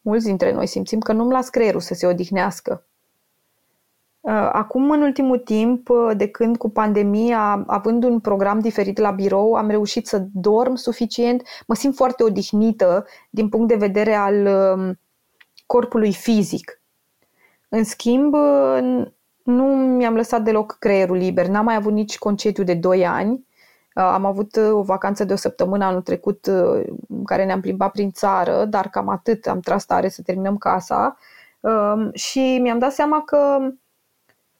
mulți 0.00 0.26
dintre 0.26 0.52
noi 0.52 0.66
simțim 0.66 0.98
că 0.98 1.12
nu-mi 1.12 1.32
las 1.32 1.48
creierul 1.48 1.80
să 1.80 1.94
se 1.94 2.06
odihnească. 2.06 2.86
Uh, 4.20 4.48
acum, 4.52 4.90
în 4.90 5.02
ultimul 5.02 5.38
timp, 5.38 5.88
uh, 5.88 6.10
de 6.16 6.28
când 6.28 6.56
cu 6.56 6.70
pandemia, 6.70 7.64
având 7.66 8.04
un 8.04 8.20
program 8.20 8.58
diferit 8.58 8.98
la 8.98 9.10
birou, 9.10 9.54
am 9.54 9.68
reușit 9.68 10.06
să 10.06 10.26
dorm 10.32 10.74
suficient, 10.74 11.42
mă 11.66 11.74
simt 11.74 11.94
foarte 11.94 12.22
odihnită 12.22 13.06
din 13.30 13.48
punct 13.48 13.68
de 13.68 13.74
vedere 13.74 14.14
al 14.14 14.46
um, 14.46 14.98
corpului 15.66 16.12
fizic. 16.12 16.80
În 17.68 17.84
schimb, 17.84 18.34
nu 19.42 19.64
mi-am 19.64 20.14
lăsat 20.14 20.42
deloc 20.42 20.76
creierul 20.78 21.16
liber, 21.16 21.46
n-am 21.46 21.64
mai 21.64 21.74
avut 21.74 21.92
nici 21.92 22.18
concediu 22.18 22.64
de 22.64 22.74
2 22.74 23.06
ani, 23.06 23.46
Am 23.94 24.24
avut 24.24 24.56
o 24.56 24.82
vacanță 24.82 25.24
de 25.24 25.32
o 25.32 25.36
săptămână 25.36 25.84
anul 25.84 26.02
trecut 26.02 26.46
în 27.08 27.24
care 27.24 27.44
ne-am 27.44 27.60
plimbat 27.60 27.92
prin 27.92 28.10
țară, 28.10 28.64
dar 28.64 28.88
cam 28.88 29.08
atât, 29.08 29.46
am 29.46 29.60
tras 29.60 29.84
tare 29.84 30.08
să 30.08 30.22
terminăm 30.22 30.56
casa 30.56 31.16
și 32.12 32.58
mi-am 32.60 32.78
dat 32.78 32.92
seama 32.92 33.22
că 33.22 33.58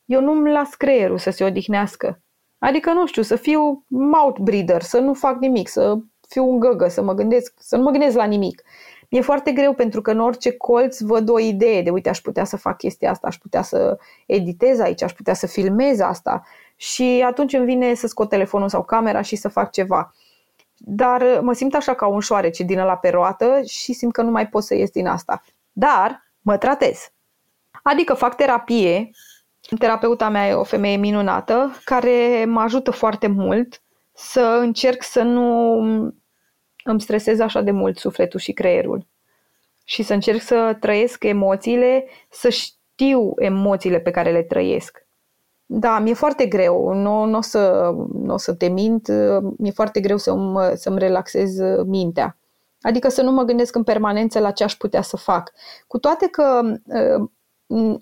eu 0.05 0.20
nu-mi 0.20 0.53
las 0.53 0.74
creierul 0.74 1.18
să 1.18 1.30
se 1.30 1.45
odihnească. 1.45 2.20
Adică, 2.59 2.93
nu 2.93 3.07
știu, 3.07 3.22
să 3.22 3.37
fiu 3.37 3.85
mouth 3.87 4.41
breeder, 4.41 4.83
să 4.83 4.99
nu 4.99 5.14
fac 5.14 5.39
nimic, 5.39 5.68
să 5.68 5.97
fiu 6.28 6.49
un 6.49 6.59
găgă, 6.59 6.89
să 6.89 7.03
mă 7.03 7.12
gândesc, 7.12 7.55
să 7.59 7.76
nu 7.76 7.83
mă 7.83 7.91
gândesc 7.91 8.16
la 8.16 8.24
nimic. 8.24 8.62
Mi-e 9.11 9.20
foarte 9.20 9.53
greu 9.53 9.72
pentru 9.72 10.01
că 10.01 10.11
în 10.11 10.20
orice 10.20 10.57
colț 10.57 11.01
văd 11.01 11.28
o 11.28 11.39
idee 11.39 11.83
de 11.83 11.91
uite, 11.91 12.09
aș 12.09 12.20
putea 12.20 12.45
să 12.45 12.57
fac 12.57 12.76
chestia 12.76 13.11
asta, 13.11 13.26
aș 13.26 13.39
putea 13.39 13.62
să 13.62 13.99
editez 14.26 14.78
aici, 14.78 15.03
aș 15.03 15.12
putea 15.12 15.35
să 15.35 15.47
filmez 15.47 16.01
asta 16.01 16.43
și 16.83 17.22
atunci 17.26 17.53
îmi 17.53 17.64
vine 17.64 17.95
să 17.95 18.07
scot 18.07 18.28
telefonul 18.28 18.68
sau 18.68 18.85
camera 18.85 19.22
și 19.22 19.37
să 19.37 19.49
fac 19.49 19.70
ceva. 19.70 20.14
Dar 20.76 21.41
mă 21.41 21.53
simt 21.53 21.74
așa 21.74 21.95
ca 21.95 22.07
un 22.07 22.20
șoarece 22.20 22.62
din 22.62 22.85
la 22.85 22.97
pe 22.97 23.09
roată 23.09 23.62
și 23.66 23.93
simt 23.93 24.12
că 24.12 24.22
nu 24.22 24.30
mai 24.30 24.49
pot 24.49 24.62
să 24.62 24.74
ies 24.74 24.91
din 24.91 25.07
asta. 25.07 25.43
Dar 25.72 26.33
mă 26.41 26.57
tratez. 26.57 27.12
Adică 27.83 28.14
fac 28.14 28.37
terapie. 28.37 29.11
Terapeuta 29.78 30.28
mea 30.28 30.49
e 30.49 30.55
o 30.55 30.64
femeie 30.64 30.97
minunată 30.97 31.80
care 31.85 32.45
mă 32.45 32.61
ajută 32.61 32.91
foarte 32.91 33.26
mult 33.26 33.83
să 34.12 34.59
încerc 34.61 35.03
să 35.03 35.22
nu 35.22 35.76
îmi 36.85 37.01
stresez 37.01 37.41
așa 37.41 37.61
de 37.61 37.70
mult 37.70 37.99
sufletul 37.99 38.41
și 38.41 38.53
creierul. 38.53 39.07
Și 39.85 40.03
să 40.03 40.14
încerc 40.14 40.41
să 40.41 40.76
trăiesc 40.80 41.24
emoțiile, 41.24 42.07
să 42.30 42.49
știu 42.49 43.33
emoțiile 43.37 44.01
pe 44.01 44.11
care 44.11 44.33
le 44.33 44.43
trăiesc. 44.43 45.01
Da, 45.75 45.99
mi-e 45.99 46.14
foarte 46.14 46.47
greu, 46.47 46.93
nu, 46.93 47.25
nu, 47.25 47.37
o 47.37 47.41
să, 47.41 47.93
nu 48.12 48.35
o 48.35 48.37
să 48.37 48.55
te 48.55 48.66
mint, 48.66 49.09
mi-e 49.57 49.70
foarte 49.70 50.01
greu 50.01 50.16
să-mi, 50.16 50.57
să-mi 50.75 50.99
relaxez 50.99 51.59
mintea. 51.87 52.37
Adică 52.81 53.09
să 53.09 53.23
nu 53.23 53.31
mă 53.33 53.43
gândesc 53.43 53.77
în 53.77 53.83
permanență 53.83 54.39
la 54.39 54.51
ce 54.51 54.64
aș 54.64 54.75
putea 54.77 55.03
să 55.03 55.16
fac. 55.16 55.53
Cu 55.87 55.99
toate 55.99 56.27
că 56.27 56.61
ă, 56.95 57.31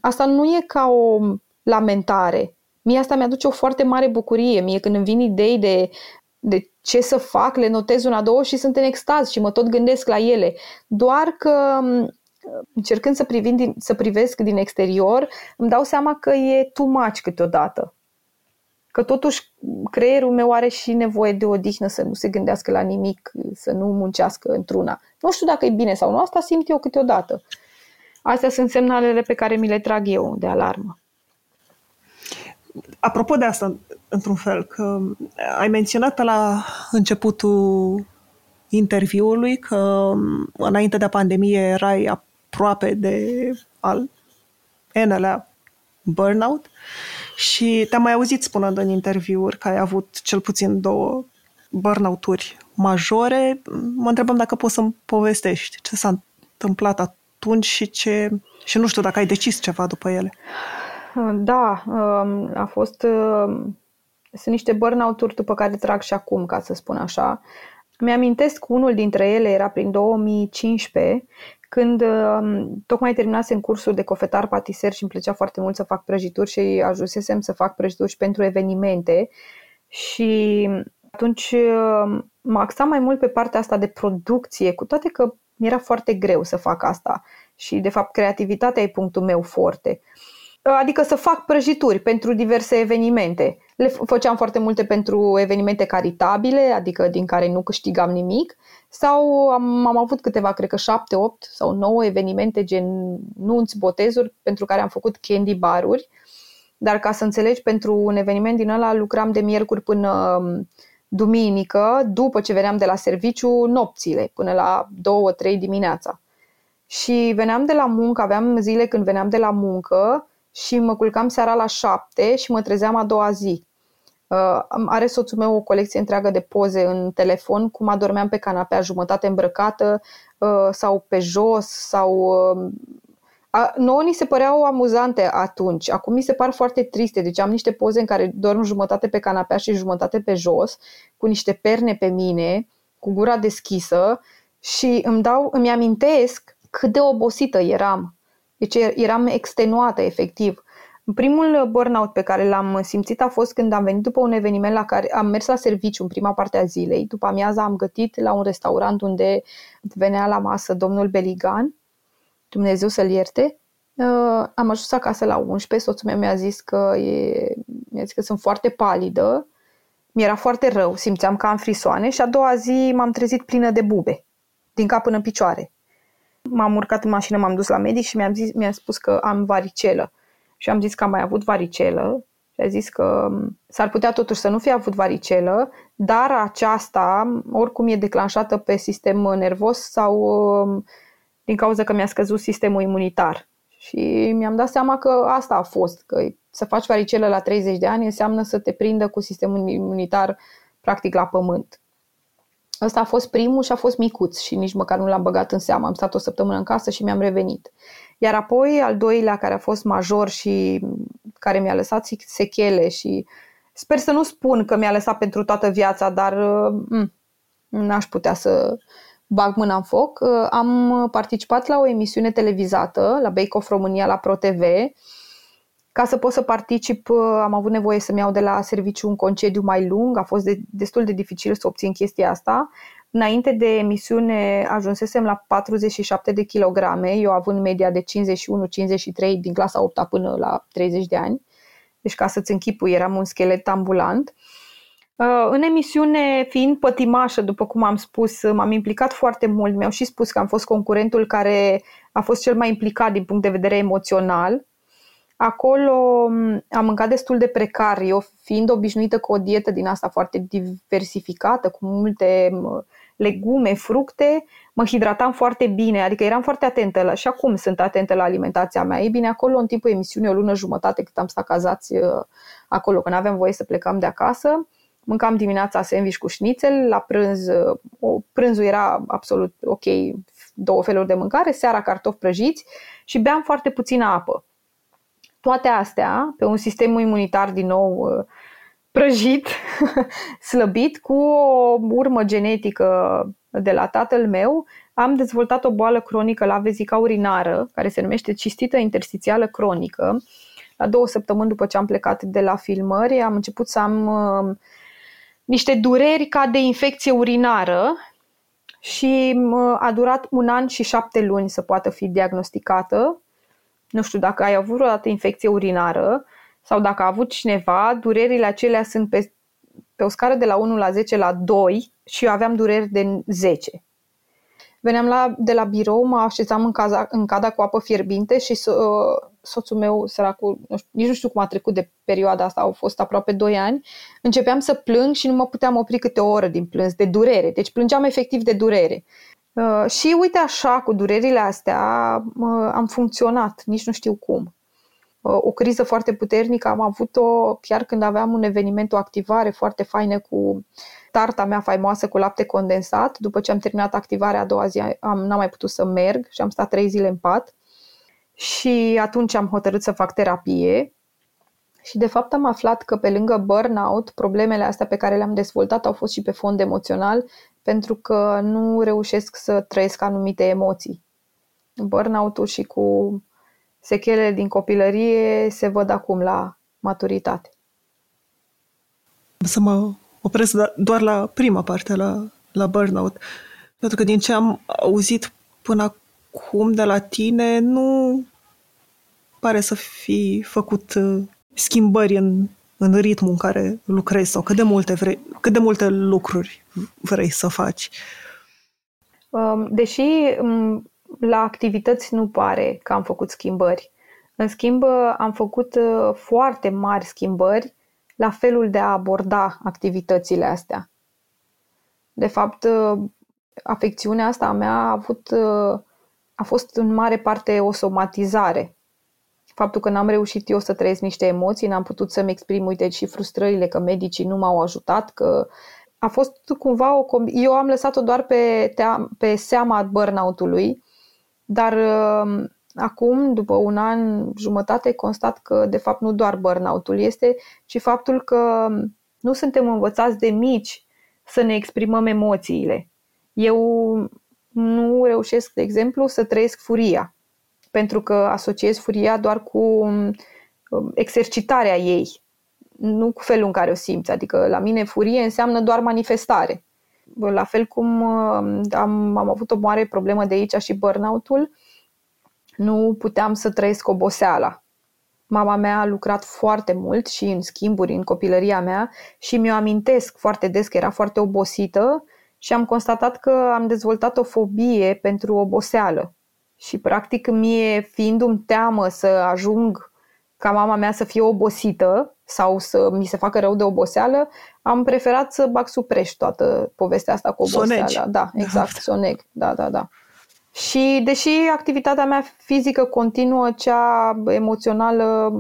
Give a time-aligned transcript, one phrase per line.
[0.01, 1.19] asta nu e ca o
[1.63, 2.57] lamentare.
[2.83, 4.61] Mie asta mi-aduce o foarte mare bucurie.
[4.61, 5.91] Mie când îmi vin idei de,
[6.39, 9.69] de ce să fac, le notez una, două și sunt în extaz și mă tot
[9.69, 10.55] gândesc la ele.
[10.87, 11.81] Doar că
[12.75, 17.21] încercând să, privind din, să privesc din exterior, îmi dau seama că e too much
[17.21, 17.95] câteodată.
[18.87, 19.53] Că totuși
[19.91, 23.87] creierul meu are și nevoie de odihnă să nu se gândească la nimic, să nu
[23.87, 25.01] muncească într-una.
[25.21, 27.43] Nu știu dacă e bine sau nu, asta simt eu câteodată.
[28.23, 30.99] Astea sunt semnalele pe care mi le trag eu de alarmă.
[33.01, 33.77] Apropo de asta,
[34.09, 35.01] într-un fel, că
[35.59, 38.07] ai menționat pe la începutul
[38.69, 40.13] interviului că
[40.53, 42.07] înainte de pandemie erai
[42.61, 43.51] aproape de
[43.81, 44.11] al
[44.93, 45.49] enelea
[46.03, 46.67] burnout
[47.37, 51.25] și te-am mai auzit spunând în interviuri că ai avut cel puțin două
[51.71, 53.63] burnout-uri majore.
[53.97, 58.31] Mă întrebam dacă poți să-mi povestești ce s-a întâmplat atunci și ce...
[58.65, 60.33] Și nu știu dacă ai decis ceva după ele.
[61.35, 63.03] Da, um, a fost...
[63.03, 63.79] Um,
[64.33, 67.41] sunt niște burnout-uri după care trag și acum, ca să spun așa.
[67.99, 71.25] Mi-amintesc unul dintre ele era prin 2015,
[71.71, 76.05] când um, tocmai terminasem cursul de cofetar patiser și îmi plăcea foarte mult să fac
[76.05, 79.29] prăjituri și ajunsesem să fac prăjituri și pentru evenimente
[79.89, 80.69] și
[81.11, 81.55] atunci
[82.41, 86.15] mă axam mai mult pe partea asta de producție, cu toate că mi era foarte
[86.15, 87.23] greu să fac asta
[87.55, 90.01] și de fapt creativitatea e punctul meu forte.
[90.63, 93.59] Adică să fac prăjituri pentru diverse evenimente.
[93.77, 98.57] Le făceam foarte multe pentru evenimente caritabile, adică din care nu câștigam nimic,
[98.93, 104.35] sau am, am avut câteva, cred că șapte, opt sau nouă evenimente gen nunți, botezuri,
[104.43, 106.09] pentru care am făcut candy baruri.
[106.77, 110.69] Dar ca să înțelegi, pentru un eveniment din ăla lucram de miercuri până um,
[111.09, 114.89] duminică, după ce veneam de la serviciu, nopțile, până la
[115.55, 116.21] 2-3 dimineața.
[116.87, 121.29] Și veneam de la muncă, aveam zile când veneam de la muncă și mă culcam
[121.29, 123.67] seara la 7 și mă trezeam a doua zi.
[124.31, 128.81] Uh, are soțul meu o colecție întreagă de poze în telefon, cum adormeam pe canapea
[128.81, 130.01] jumătate îmbrăcată
[130.39, 132.73] uh, sau pe jos sau uh,
[133.51, 137.51] a, nouă ni se păreau amuzante atunci, acum mi se par foarte triste, deci am
[137.51, 140.79] niște poze în care dorm jumătate pe canapea și jumătate pe jos,
[141.17, 142.69] cu niște perne pe mine,
[142.99, 144.21] cu gura deschisă
[144.61, 148.15] și îmi, dau, îmi amintesc cât de obosită eram.
[148.57, 150.65] Deci eram extenuată, efectiv.
[151.15, 154.85] Primul burnout pe care l-am simțit a fost când am venit după un eveniment la
[154.85, 157.07] care am mers la serviciu în prima parte a zilei.
[157.07, 159.43] După amiaza am gătit la un restaurant unde
[159.81, 161.75] venea la masă domnul Beligan,
[162.49, 163.59] Dumnezeu să-l ierte.
[163.95, 164.07] Uh,
[164.55, 168.41] am ajuns acasă la 11, soțul meu mi-a zis că, e, mi-a zis că sunt
[168.41, 169.47] foarte palidă,
[170.13, 173.83] mi-era foarte rău, simțeam că am frisoane și a doua zi m-am trezit plină de
[173.83, 174.25] bube,
[174.75, 175.73] din cap până în picioare.
[176.43, 179.45] M-am urcat în mașină, m-am dus la medic și mi-a, zis, mi-a spus că am
[179.45, 180.13] varicelă
[180.63, 183.29] și am zis că am mai avut varicelă și a zis că
[183.67, 189.17] s-ar putea totuși să nu fie avut varicelă, dar aceasta oricum e declanșată pe sistem
[189.17, 190.85] nervos sau um,
[191.45, 193.49] din cauza că mi-a scăzut sistemul imunitar.
[193.69, 197.87] Și mi-am dat seama că asta a fost, că să faci varicelă la 30 de
[197.87, 200.39] ani înseamnă să te prindă cu sistemul imunitar
[200.81, 201.81] practic la pământ.
[202.81, 205.59] Ăsta a fost primul și a fost micuț și nici măcar nu l-am băgat în
[205.59, 205.87] seamă.
[205.87, 207.73] Am stat o săptămână în casă și mi-am revenit.
[208.23, 210.85] Iar apoi, al doilea, care a fost major și
[211.39, 213.27] care mi-a lăsat sechele și
[213.73, 217.13] sper să nu spun că mi-a lăsat pentru toată viața, dar m- mm,
[217.69, 218.77] n-aș putea să
[219.27, 220.21] bag mâna în foc.
[220.51, 224.63] Am participat la o emisiune televizată, la Bake Off România, la ProTV,
[225.93, 229.17] Ca să pot să particip, uh, am avut nevoie să-mi iau de la serviciu un
[229.17, 232.71] concediu mai lung, a fost de, destul de dificil să obțin chestia asta.
[233.11, 238.05] Înainte de emisiune ajunsesem la 47 de kilograme, eu având media de 51-53
[239.41, 241.41] din clasa 8 până la 30 de ani.
[242.01, 244.35] Deci ca să-ți închipui, eram un schelet ambulant.
[245.17, 249.75] Uh, în emisiune, fiind pătimașă, după cum am spus, m-am implicat foarte mult.
[249.75, 251.83] Mi-au și spus că am fost concurentul care
[252.13, 254.67] a fost cel mai implicat din punct de vedere emoțional.
[255.37, 256.25] Acolo
[256.71, 261.69] am mâncat destul de precar, eu fiind obișnuită cu o dietă din asta foarte diversificată,
[261.71, 262.51] cu multe
[263.21, 268.15] legume, fructe, mă hidratam foarte bine, adică eram foarte atentă la, și acum sunt atentă
[268.15, 269.01] la alimentația mea.
[269.01, 272.23] Ei bine, acolo în timpul emisiunii, o lună jumătate cât am stat cazați uh,
[272.69, 274.69] acolo, când aveam voie să plecăm de acasă,
[275.01, 279.85] mâncam dimineața sandwich cu șnițel, la prânz, uh, o, prânzul era absolut ok,
[280.55, 282.65] două feluri de mâncare, seara cartofi prăjiți
[283.05, 284.45] și beam foarte puțină apă.
[285.41, 288.25] Toate astea, pe un sistem imunitar din nou uh,
[288.91, 289.49] prăjit,
[290.51, 296.59] slăbit, cu o urmă genetică de la tatăl meu, am dezvoltat o boală cronică la
[296.59, 300.23] vezica urinară, care se numește cistită interstițială cronică.
[300.77, 304.57] La două săptămâni după ce am plecat de la filmări, am început să am uh,
[305.45, 307.97] niște dureri ca de infecție urinară
[308.81, 313.21] și uh, a durat un an și șapte luni să poată fi diagnosticată.
[313.91, 316.25] Nu știu dacă ai avut vreodată infecție urinară
[316.71, 319.33] sau dacă a avut cineva, durerile acelea sunt pe,
[319.95, 323.23] pe o scară de la 1 la 10 la 2 și eu aveam dureri de
[323.27, 323.85] 10.
[324.81, 328.55] Veneam la, de la birou, mă așezam în, caza, în cada cu apă fierbinte și
[328.55, 332.45] so, uh, soțul meu, săracul, nu știu, nici nu știu cum a trecut de perioada
[332.45, 333.81] asta, au fost aproape 2 ani,
[334.23, 337.51] începeam să plâng și nu mă puteam opri câte o oră din plâns, de durere.
[337.51, 339.05] Deci plângeam efectiv de durere.
[339.53, 344.55] Uh, și uite așa, cu durerile astea, uh, am funcționat, nici nu știu cum.
[345.21, 349.83] Uh, o criză foarte puternică am avut-o chiar când aveam un eveniment, o activare foarte
[349.83, 350.67] faină cu
[351.11, 353.19] tarta mea faimoasă cu lapte condensat.
[353.19, 356.41] După ce am terminat activarea a doua zi, am, n-am mai putut să merg și
[356.41, 357.55] am stat trei zile în pat.
[358.35, 360.95] Și atunci am hotărât să fac terapie.
[361.83, 365.87] Și de fapt am aflat că pe lângă burnout, problemele astea pe care le-am dezvoltat
[365.87, 367.25] au fost și pe fond emoțional,
[367.63, 371.05] pentru că nu reușesc să trăiesc anumite emoții.
[371.75, 373.23] Burnout-ul și cu
[373.81, 377.51] sechelele din copilărie se văd acum la maturitate.
[379.37, 383.17] Să mă opresc doar la prima parte, la, la burnout.
[383.79, 388.23] Pentru că din ce am auzit până acum de la tine, nu
[389.41, 391.23] pare să fi făcut uh,
[391.53, 395.89] schimbări în, în ritmul în care lucrezi sau cât de multe, vrei, cât de multe
[395.89, 396.65] lucruri
[397.01, 397.91] vrei să faci.
[399.29, 400.03] Um, deși
[400.41, 403.93] um, la activități nu pare că am făcut schimbări.
[404.37, 404.85] În schimb,
[405.19, 407.75] am făcut uh, foarte mari schimbări
[408.17, 410.91] la felul de a aborda activitățile astea.
[412.13, 412.99] De fapt, uh,
[413.63, 415.81] afecțiunea asta a mea a, avut, uh,
[416.35, 418.77] a fost în mare parte o somatizare.
[419.55, 423.07] Faptul că n-am reușit eu să trăiesc niște emoții, n-am putut să-mi exprim, uite, și
[423.07, 425.49] frustrările că medicii nu m-au ajutat, că
[425.99, 427.05] a fost cumva o...
[427.27, 428.75] Eu am lăsat-o doar pe,
[429.19, 430.83] pe seama burnout-ului,
[431.53, 432.45] dar uh,
[432.75, 438.23] acum, după un an jumătate, constat că de fapt nu doar burnout-ul este, ci faptul
[438.23, 438.69] că
[439.21, 440.87] nu suntem învățați de mici
[441.25, 442.91] să ne exprimăm emoțiile.
[443.33, 443.59] Eu
[444.49, 447.15] nu reușesc, de exemplu, să trăiesc furia,
[447.71, 450.15] pentru că asociez furia doar cu um,
[450.95, 452.23] exercitarea ei,
[452.77, 454.11] nu cu felul în care o simți.
[454.11, 456.65] Adică la mine furie înseamnă doar manifestare.
[457.29, 461.51] La fel cum uh, am, am avut o mare problemă de aici și burnout-ul,
[462.57, 464.63] nu puteam să trăiesc oboseala.
[465.27, 470.19] Mama mea a lucrat foarte mult și în schimburi în copilăria mea și mi-o amintesc
[470.19, 472.05] foarte des că era foarte obosită
[472.39, 476.15] și am constatat că am dezvoltat o fobie pentru oboseală.
[476.57, 479.93] Și practic mie, fiindu-mi teamă să ajung
[480.37, 484.29] ca mama mea să fie obosită sau să mi se facă rău de oboseală,
[484.63, 487.87] am preferat să bag supreș toată povestea asta cu oboseala.
[487.87, 488.11] Sonegi.
[488.11, 489.21] Da, exact, soneg.
[489.31, 489.89] Da, da, da.
[490.53, 495.33] Și deși activitatea mea fizică continuă, cea emoțională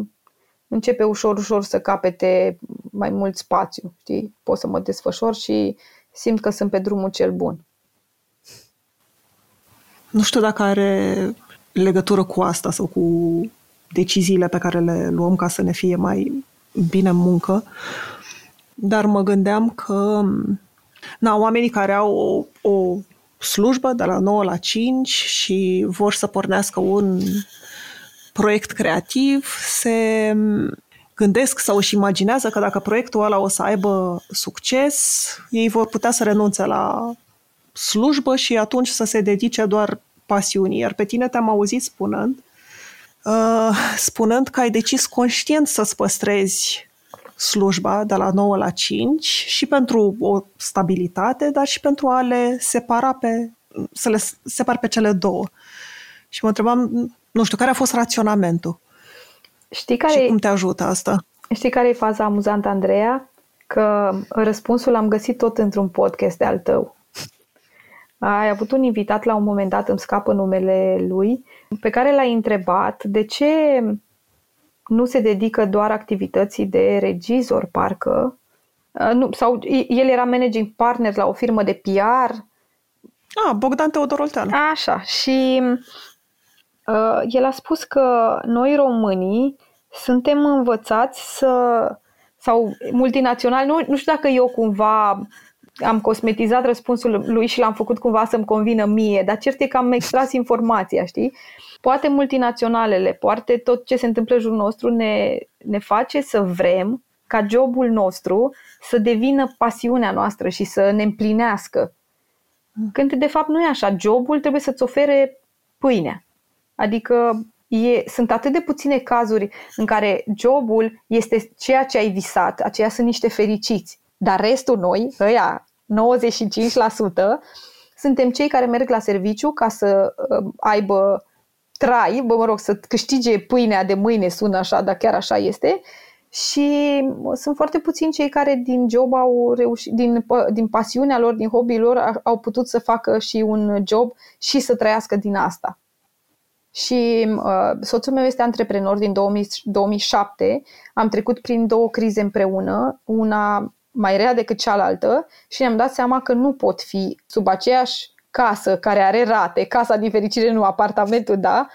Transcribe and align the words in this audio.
începe 0.68 1.05
ușor, 1.05 1.38
ușor 1.38 1.64
să 1.64 1.80
capete 1.80 2.59
mai 2.91 3.11
mult 3.11 3.36
spațiu. 3.36 3.93
Știi? 4.01 4.34
Pot 4.43 4.59
să 4.59 4.66
mă 4.66 4.78
desfășor 4.78 5.34
și 5.34 5.76
simt 6.12 6.41
că 6.41 6.51
sunt 6.51 6.70
pe 6.70 6.78
drumul 6.78 7.11
cel 7.11 7.32
bun. 7.32 7.64
Nu 10.11 10.22
știu 10.22 10.41
dacă 10.41 10.62
are 10.62 11.34
legătură 11.72 12.24
cu 12.24 12.43
asta 12.43 12.70
sau 12.70 12.86
cu 12.86 13.01
deciziile 13.93 14.49
pe 14.49 14.59
care 14.59 14.80
le 14.80 15.09
luăm 15.09 15.36
ca 15.36 15.49
să 15.49 15.62
ne 15.62 15.72
fie 15.72 15.97
mai 15.97 16.45
bine 16.91 17.09
în 17.09 17.16
muncă, 17.16 17.64
dar 18.75 19.07
mă 19.07 19.23
gândeam 19.23 19.71
că 19.71 20.25
na, 21.18 21.37
oamenii 21.37 21.68
care 21.68 21.93
au 21.93 22.47
o, 22.62 22.71
o 22.71 22.97
slujbă 23.39 23.93
de 23.93 24.05
la 24.05 24.18
9 24.18 24.45
la 24.45 24.57
5 24.57 25.09
și 25.09 25.87
vor 25.89 26.12
să 26.12 26.27
pornească 26.27 26.81
un 26.81 27.21
proiect 28.33 28.71
creativ 28.71 29.47
se 29.66 30.37
gândesc 31.14 31.59
sau 31.59 31.77
își 31.77 31.95
imaginează 31.95 32.51
că 32.51 32.61
dacă 32.61 32.79
proiectul 32.79 33.25
ăla 33.25 33.39
o 33.39 33.49
să 33.49 33.62
aibă 33.62 34.23
succes, 34.31 35.27
ei 35.51 35.68
vor 35.68 35.87
putea 35.87 36.11
să 36.11 36.25
renunțe 36.25 36.64
la 36.64 37.12
slujbă 37.73 38.37
și 38.37 38.57
atunci 38.57 38.89
să 38.89 39.05
se 39.05 39.21
dedice 39.21 39.64
doar 39.64 40.01
pasiunii. 40.27 40.79
Iar 40.79 40.93
pe 40.93 41.05
tine 41.05 41.29
te-am 41.29 41.49
auzit 41.49 41.83
spunând, 41.83 42.37
uh, 42.37 42.49
spunând 43.97 44.49
că 44.49 44.61
ai 44.61 44.71
decis 44.71 45.07
conștient 45.07 45.66
să-ți 45.66 45.97
păstrezi 45.97 46.89
slujba 47.37 48.05
de 48.05 48.14
la 48.14 48.31
9 48.31 48.57
la 48.57 48.71
5 48.71 49.25
și 49.25 49.66
pentru 49.66 50.16
o 50.21 50.41
stabilitate, 50.57 51.51
dar 51.51 51.66
și 51.66 51.81
pentru 51.81 52.09
a 52.09 52.21
le 52.21 52.57
separa 52.59 53.12
pe, 53.12 53.51
să 53.93 54.09
le 54.09 54.18
separ 54.45 54.79
pe 54.79 54.89
cele 54.89 55.12
două. 55.12 55.45
Și 56.29 56.41
mă 56.43 56.49
întrebam, 56.49 56.91
nu 57.31 57.45
știu, 57.45 57.57
care 57.57 57.71
a 57.71 57.75
fost 57.75 57.93
raționamentul? 57.93 58.81
Știi 59.71 59.97
care 59.97 60.12
și 60.12 60.27
cum 60.27 60.37
te 60.37 60.49
ajută 60.49 60.85
asta? 60.85 61.25
Știi 61.55 61.71
care 61.71 61.89
e 61.89 61.93
faza 61.93 62.25
amuzantă, 62.25 62.68
Andreea? 62.68 63.31
Că 63.66 64.14
răspunsul 64.29 64.95
am 64.95 65.09
găsit 65.09 65.39
tot 65.39 65.59
într-un 65.59 65.89
podcast 65.89 66.39
de 66.39 66.45
al 66.45 66.59
tău. 66.59 66.97
Ai 68.18 68.49
avut 68.49 68.73
un 68.73 68.83
invitat 68.83 69.25
la 69.25 69.35
un 69.35 69.43
moment 69.43 69.71
dat, 69.71 69.89
îmi 69.89 69.99
scapă 69.99 70.33
numele 70.33 70.97
lui, 71.09 71.45
pe 71.81 71.91
care 71.91 72.14
l-ai 72.14 72.33
întrebat 72.33 73.05
de 73.05 73.25
ce 73.25 73.83
nu 74.87 75.05
se 75.05 75.21
dedică 75.21 75.66
doar 75.66 75.91
activității 75.91 76.66
de 76.66 76.99
regizor, 76.99 77.68
parcă, 77.73 78.39
nu, 79.12 79.33
sau 79.33 79.59
el 79.89 80.09
era 80.09 80.25
managing 80.25 80.75
partner 80.77 81.16
la 81.16 81.27
o 81.27 81.33
firmă 81.33 81.62
de 81.62 81.81
PR. 81.83 82.31
Ah, 83.45 83.55
Bogdan 83.57 83.91
Teodor 83.91 84.18
Olteanu. 84.18 84.51
Așa, 84.71 85.01
și 85.01 85.62
uh, 86.87 87.21
el 87.29 87.45
a 87.45 87.51
spus 87.51 87.85
că 87.85 88.39
noi 88.45 88.75
românii 88.75 89.57
suntem 89.93 90.45
învățați 90.45 91.39
să, 91.39 91.99
sau 92.37 92.73
multinaționali, 92.93 93.66
nu, 93.66 93.81
nu 93.87 93.97
știu 93.97 94.12
dacă 94.12 94.29
eu 94.29 94.49
cumva 94.49 95.21
am 95.85 96.01
cosmetizat 96.01 96.64
răspunsul 96.64 97.24
lui 97.26 97.47
și 97.47 97.59
l-am 97.59 97.74
făcut 97.74 97.99
cumva 97.99 98.24
să-mi 98.24 98.45
convină 98.45 98.85
mie, 98.85 99.22
dar 99.26 99.39
cert 99.39 99.61
e 99.61 99.66
că 99.66 99.76
am 99.76 99.93
extras 99.93 100.33
informația, 100.33 101.05
știi? 101.05 101.33
Poate 101.81 102.09
multinaționalele, 102.09 103.12
poate 103.12 103.57
tot 103.57 103.85
ce 103.85 103.97
se 103.97 104.07
întâmplă 104.07 104.35
în 104.35 104.41
jurul 104.41 104.57
nostru 104.57 104.91
ne, 104.91 105.39
ne 105.57 105.78
face 105.78 106.20
să 106.20 106.43
vrem 106.43 107.05
ca 107.26 107.47
jobul 107.47 107.91
nostru 107.91 108.55
să 108.81 108.99
devină 108.99 109.55
pasiunea 109.59 110.11
noastră 110.11 110.49
și 110.49 110.64
să 110.64 110.91
ne 110.91 111.03
împlinească. 111.03 111.95
Când 112.93 113.12
de 113.12 113.26
fapt 113.26 113.49
nu 113.49 113.62
e 113.62 113.68
așa. 113.68 113.97
Jobul 113.99 114.41
trebuie 114.41 114.61
să-ți 114.61 114.83
ofere 114.83 115.41
pâinea. 115.78 116.24
Adică 116.74 117.47
e, 117.68 118.09
sunt 118.09 118.31
atât 118.31 118.53
de 118.53 118.61
puține 118.61 118.99
cazuri 118.99 119.49
în 119.76 119.87
care 119.87 120.24
jobul 120.37 121.03
este 121.07 121.51
ceea 121.59 121.85
ce 121.85 121.99
ai 121.99 122.11
visat, 122.11 122.61
aceia 122.61 122.89
sunt 122.89 123.07
niște 123.07 123.28
fericiți. 123.28 124.01
Dar 124.16 124.41
restul 124.41 124.78
noi, 124.78 125.14
ăia 125.20 125.64
95%, 125.64 125.70
suntem 127.97 128.30
cei 128.30 128.49
care 128.49 128.66
merg 128.66 128.88
la 128.88 128.99
serviciu 128.99 129.51
ca 129.51 129.68
să 129.68 130.14
uh, 130.28 130.53
aibă 130.57 131.24
trai, 131.78 132.22
bă, 132.26 132.36
mă 132.36 132.45
rog, 132.45 132.59
să 132.59 132.74
câștige 132.74 133.38
pâinea 133.38 133.84
de 133.84 133.95
mâine, 133.95 134.28
sună 134.28 134.59
așa, 134.59 134.82
dar 134.82 134.97
chiar 134.97 135.14
așa 135.14 135.36
este. 135.36 135.80
Și 136.28 137.01
sunt 137.32 137.57
foarte 137.57 137.78
puțini 137.78 138.12
cei 138.12 138.28
care 138.28 138.61
din 138.64 138.88
job 138.88 139.14
au 139.14 139.53
reușit, 139.53 139.93
din, 139.93 140.26
din 140.53 140.68
pasiunea 140.68 141.18
lor, 141.18 141.34
din 141.34 141.49
hobby-ul 141.49 141.80
lor, 141.80 142.20
au 142.22 142.38
putut 142.38 142.68
să 142.68 142.78
facă 142.78 143.18
și 143.18 143.36
un 143.36 143.82
job 143.86 144.12
și 144.38 144.61
să 144.61 144.76
trăiască 144.76 145.16
din 145.16 145.36
asta. 145.36 145.78
Și 146.74 147.28
uh, 147.36 147.78
soțul 147.80 148.12
meu 148.12 148.24
este 148.24 148.43
antreprenor 148.43 148.99
din 148.99 149.12
2000, 149.12 149.47
2007. 149.62 150.62
Am 150.95 151.09
trecut 151.09 151.41
prin 151.41 151.66
două 151.66 151.88
crize 151.88 152.20
împreună, 152.20 153.01
una 153.05 153.74
mai 154.01 154.16
rea 154.16 154.34
decât 154.34 154.59
cealaltă 154.59 155.26
și 155.48 155.62
ne-am 155.62 155.76
dat 155.76 155.92
seama 155.92 156.20
că 156.20 156.32
nu 156.32 156.53
pot 156.53 156.82
fi 156.82 157.20
sub 157.26 157.46
aceeași 157.46 158.11
casă 158.30 158.78
care 158.78 159.01
are 159.01 159.24
rate, 159.24 159.64
casa 159.64 159.96
din 159.96 160.11
fericire 160.11 160.53
nu, 160.53 160.64
apartamentul, 160.64 161.36
da, 161.38 161.66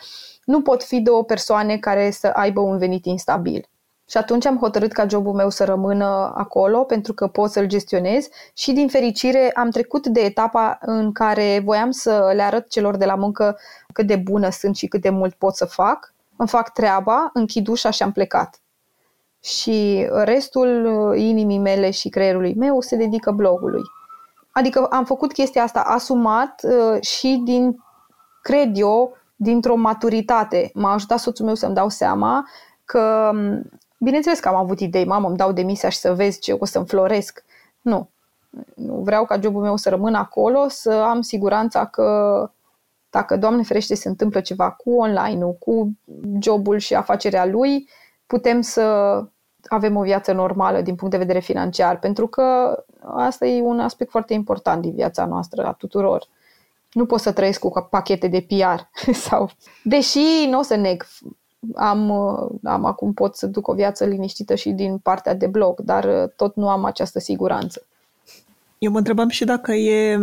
nu 0.44 0.62
pot 0.62 0.84
fi 0.84 1.00
două 1.02 1.24
persoane 1.24 1.78
care 1.78 2.12
să 2.12 2.28
aibă 2.28 2.62
un 2.62 2.78
venit 2.78 3.06
instabil. 3.06 3.70
Și 4.10 4.18
atunci 4.18 4.46
am 4.46 4.58
hotărât 4.58 4.92
ca 4.92 5.08
jobul 5.08 5.34
meu 5.34 5.50
să 5.50 5.64
rămână 5.64 6.34
acolo 6.36 6.84
pentru 6.84 7.14
că 7.14 7.28
pot 7.28 7.52
să-l 7.52 7.66
gestionez 7.66 8.28
și 8.54 8.72
din 8.72 8.88
fericire 8.88 9.52
am 9.52 9.70
trecut 9.70 10.08
de 10.08 10.22
etapa 10.22 10.78
în 10.82 11.12
care 11.12 11.62
voiam 11.64 11.92
să 11.92 12.32
le 12.36 12.42
arăt 12.42 12.70
celor 12.70 12.96
de 12.96 13.06
la 13.06 13.16
muncă 13.16 13.58
cât 13.94 14.08
de 14.08 14.16
bună 14.16 14.50
sunt 14.50 14.76
și 14.76 14.88
cât 14.88 15.02
de 15.02 15.10
mult 15.10 15.34
pot 15.34 15.56
să 15.56 15.66
fac. 15.66 16.14
Îmi 16.36 16.48
fac 16.48 16.74
treaba, 16.74 17.30
închid 17.34 17.68
ușa 17.68 17.90
și 17.90 18.04
am 18.04 18.12
plecat. 18.12 18.60
Și 19.46 20.08
restul 20.12 21.14
inimii 21.18 21.58
mele 21.58 21.92
și 21.92 22.10
creierului 22.10 22.54
meu 22.56 22.82
se 22.82 22.96
dedică 22.96 23.32
blogului. 23.32 23.82
Adică 24.52 24.86
am 24.86 25.06
făcut 25.06 25.34
chestia 25.34 25.64
asta 25.64 25.80
asumat 25.80 26.62
uh, 26.64 27.02
și 27.02 27.42
din, 27.44 27.84
cred 28.42 28.72
eu, 28.74 29.18
dintr-o 29.36 29.76
maturitate. 29.76 30.72
M-a 30.74 30.94
ajutat 30.94 31.20
soțul 31.20 31.46
meu 31.46 31.56
să-mi 31.56 31.74
dau 31.74 31.90
seama 31.90 32.48
că, 32.86 33.32
bineînțeles 34.00 34.40
că 34.40 34.48
am 34.48 34.56
avut 34.56 34.80
idei, 34.80 35.06
mamă, 35.06 35.28
îmi 35.28 35.38
dau 35.38 35.52
demisia 35.52 35.90
și 35.90 35.98
să 35.98 36.14
vezi 36.14 36.40
ce 36.40 36.56
o 36.60 36.66
să 36.66 36.78
înfloresc. 36.78 37.44
Nu. 37.82 38.10
Nu 38.76 38.94
vreau 38.94 39.26
ca 39.26 39.40
jobul 39.40 39.62
meu 39.62 39.76
să 39.76 39.90
rămână 39.90 40.18
acolo, 40.18 40.68
să 40.68 40.92
am 40.92 41.22
siguranța 41.22 41.86
că 41.86 42.50
dacă, 43.10 43.38
Doamne 43.38 43.64
ferește, 43.64 43.96
se 43.96 44.10
întâmplă 44.10 44.42
ceva 44.42 44.72
cu 44.72 44.92
online-ul, 44.92 45.56
cu 45.60 45.92
jobul 46.40 46.78
și 46.78 46.96
afacerea 46.96 47.46
lui, 47.46 47.90
putem 48.26 48.62
să 48.62 49.24
avem 49.68 49.96
o 49.96 50.02
viață 50.02 50.32
normală 50.32 50.82
din 50.82 50.96
punct 50.96 51.14
de 51.14 51.20
vedere 51.20 51.40
financiar, 51.40 52.00
pentru 52.00 52.28
că 52.28 52.78
asta 53.02 53.46
e 53.46 53.62
un 53.62 53.80
aspect 53.80 54.12
foarte 54.12 54.34
important 54.34 54.82
din 54.82 54.94
viața 54.94 55.26
noastră 55.26 55.66
a 55.66 55.72
tuturor. 55.72 56.28
Nu 56.92 57.06
pot 57.06 57.20
să 57.20 57.32
trăiesc 57.32 57.60
cu 57.60 57.88
pachete 57.90 58.28
de 58.28 58.46
PR 58.48 59.10
sau... 59.28 59.50
Deși 59.84 60.48
nu 60.50 60.60
o 60.60 60.62
să 60.62 60.76
neg, 60.76 61.06
am, 61.76 62.12
am 62.64 62.86
acum 62.86 63.14
pot 63.14 63.36
să 63.36 63.48
duc 63.48 63.68
o 63.68 63.74
viață 63.74 64.06
liniștită 64.06 64.56
și 64.56 64.70
din 64.70 64.98
partea 64.98 65.34
de 65.34 65.48
blog, 65.48 65.80
dar 65.80 66.32
tot 66.36 66.56
nu 66.56 66.70
am 66.70 66.86
această 66.86 67.20
siguranță. 67.20 67.86
Eu 68.78 68.92
mă 68.92 68.98
întrebam 68.98 69.30
și 69.30 69.46
dacă 69.46 69.72
e 69.72 70.20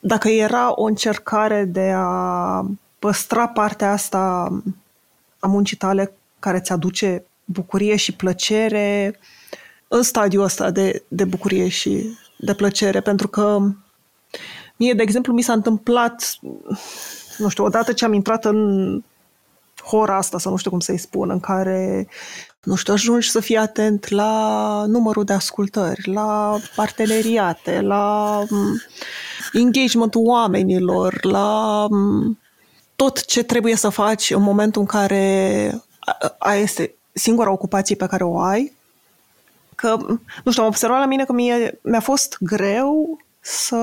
dacă 0.00 0.28
era 0.28 0.72
o 0.74 0.84
încercare 0.84 1.64
de 1.64 1.92
a 1.96 2.64
păstra 2.98 3.48
partea 3.48 3.92
asta 3.92 4.48
a 5.38 5.46
muncii 5.46 5.76
tale 5.76 6.12
care 6.38 6.60
ți 6.60 6.72
aduce 6.72 7.24
bucurie 7.52 7.96
și 7.96 8.12
plăcere 8.12 9.18
în 9.88 10.02
stadiul 10.02 10.44
ăsta 10.44 10.70
de, 10.70 11.02
de 11.08 11.24
bucurie 11.24 11.68
și 11.68 12.18
de 12.38 12.54
plăcere, 12.54 13.00
pentru 13.00 13.28
că 13.28 13.58
mie, 14.76 14.92
de 14.92 15.02
exemplu, 15.02 15.32
mi 15.32 15.42
s-a 15.42 15.52
întâmplat, 15.52 16.38
nu 17.38 17.48
știu, 17.48 17.64
odată 17.64 17.92
ce 17.92 18.04
am 18.04 18.12
intrat 18.12 18.44
în 18.44 19.02
hora 19.82 20.16
asta, 20.16 20.38
sau 20.38 20.50
nu 20.50 20.56
știu 20.56 20.70
cum 20.70 20.80
să-i 20.80 20.98
spun, 20.98 21.30
în 21.30 21.40
care, 21.40 22.08
nu 22.62 22.74
știu, 22.74 22.92
ajungi 22.92 23.30
să 23.30 23.40
fii 23.40 23.56
atent 23.56 24.08
la 24.08 24.84
numărul 24.86 25.24
de 25.24 25.32
ascultări, 25.32 26.12
la 26.12 26.56
parteneriate, 26.76 27.80
la 27.80 28.38
mm, 28.48 28.80
engagementul 29.52 30.22
oamenilor, 30.26 31.24
la 31.24 31.86
mm, 31.90 32.38
tot 32.96 33.24
ce 33.24 33.42
trebuie 33.42 33.76
să 33.76 33.88
faci 33.88 34.30
în 34.30 34.42
momentul 34.42 34.80
în 34.80 34.86
care 34.86 35.74
aia 36.38 36.60
este 36.60 36.94
singura 37.12 37.50
ocupație 37.50 37.96
pe 37.96 38.06
care 38.06 38.24
o 38.24 38.40
ai, 38.40 38.72
că, 39.74 39.96
nu 40.44 40.50
știu, 40.50 40.62
am 40.62 40.68
observat 40.68 40.98
la 40.98 41.06
mine 41.06 41.24
că 41.24 41.32
mie, 41.32 41.78
mi-a 41.82 42.00
fost 42.00 42.36
greu 42.40 43.18
să 43.40 43.76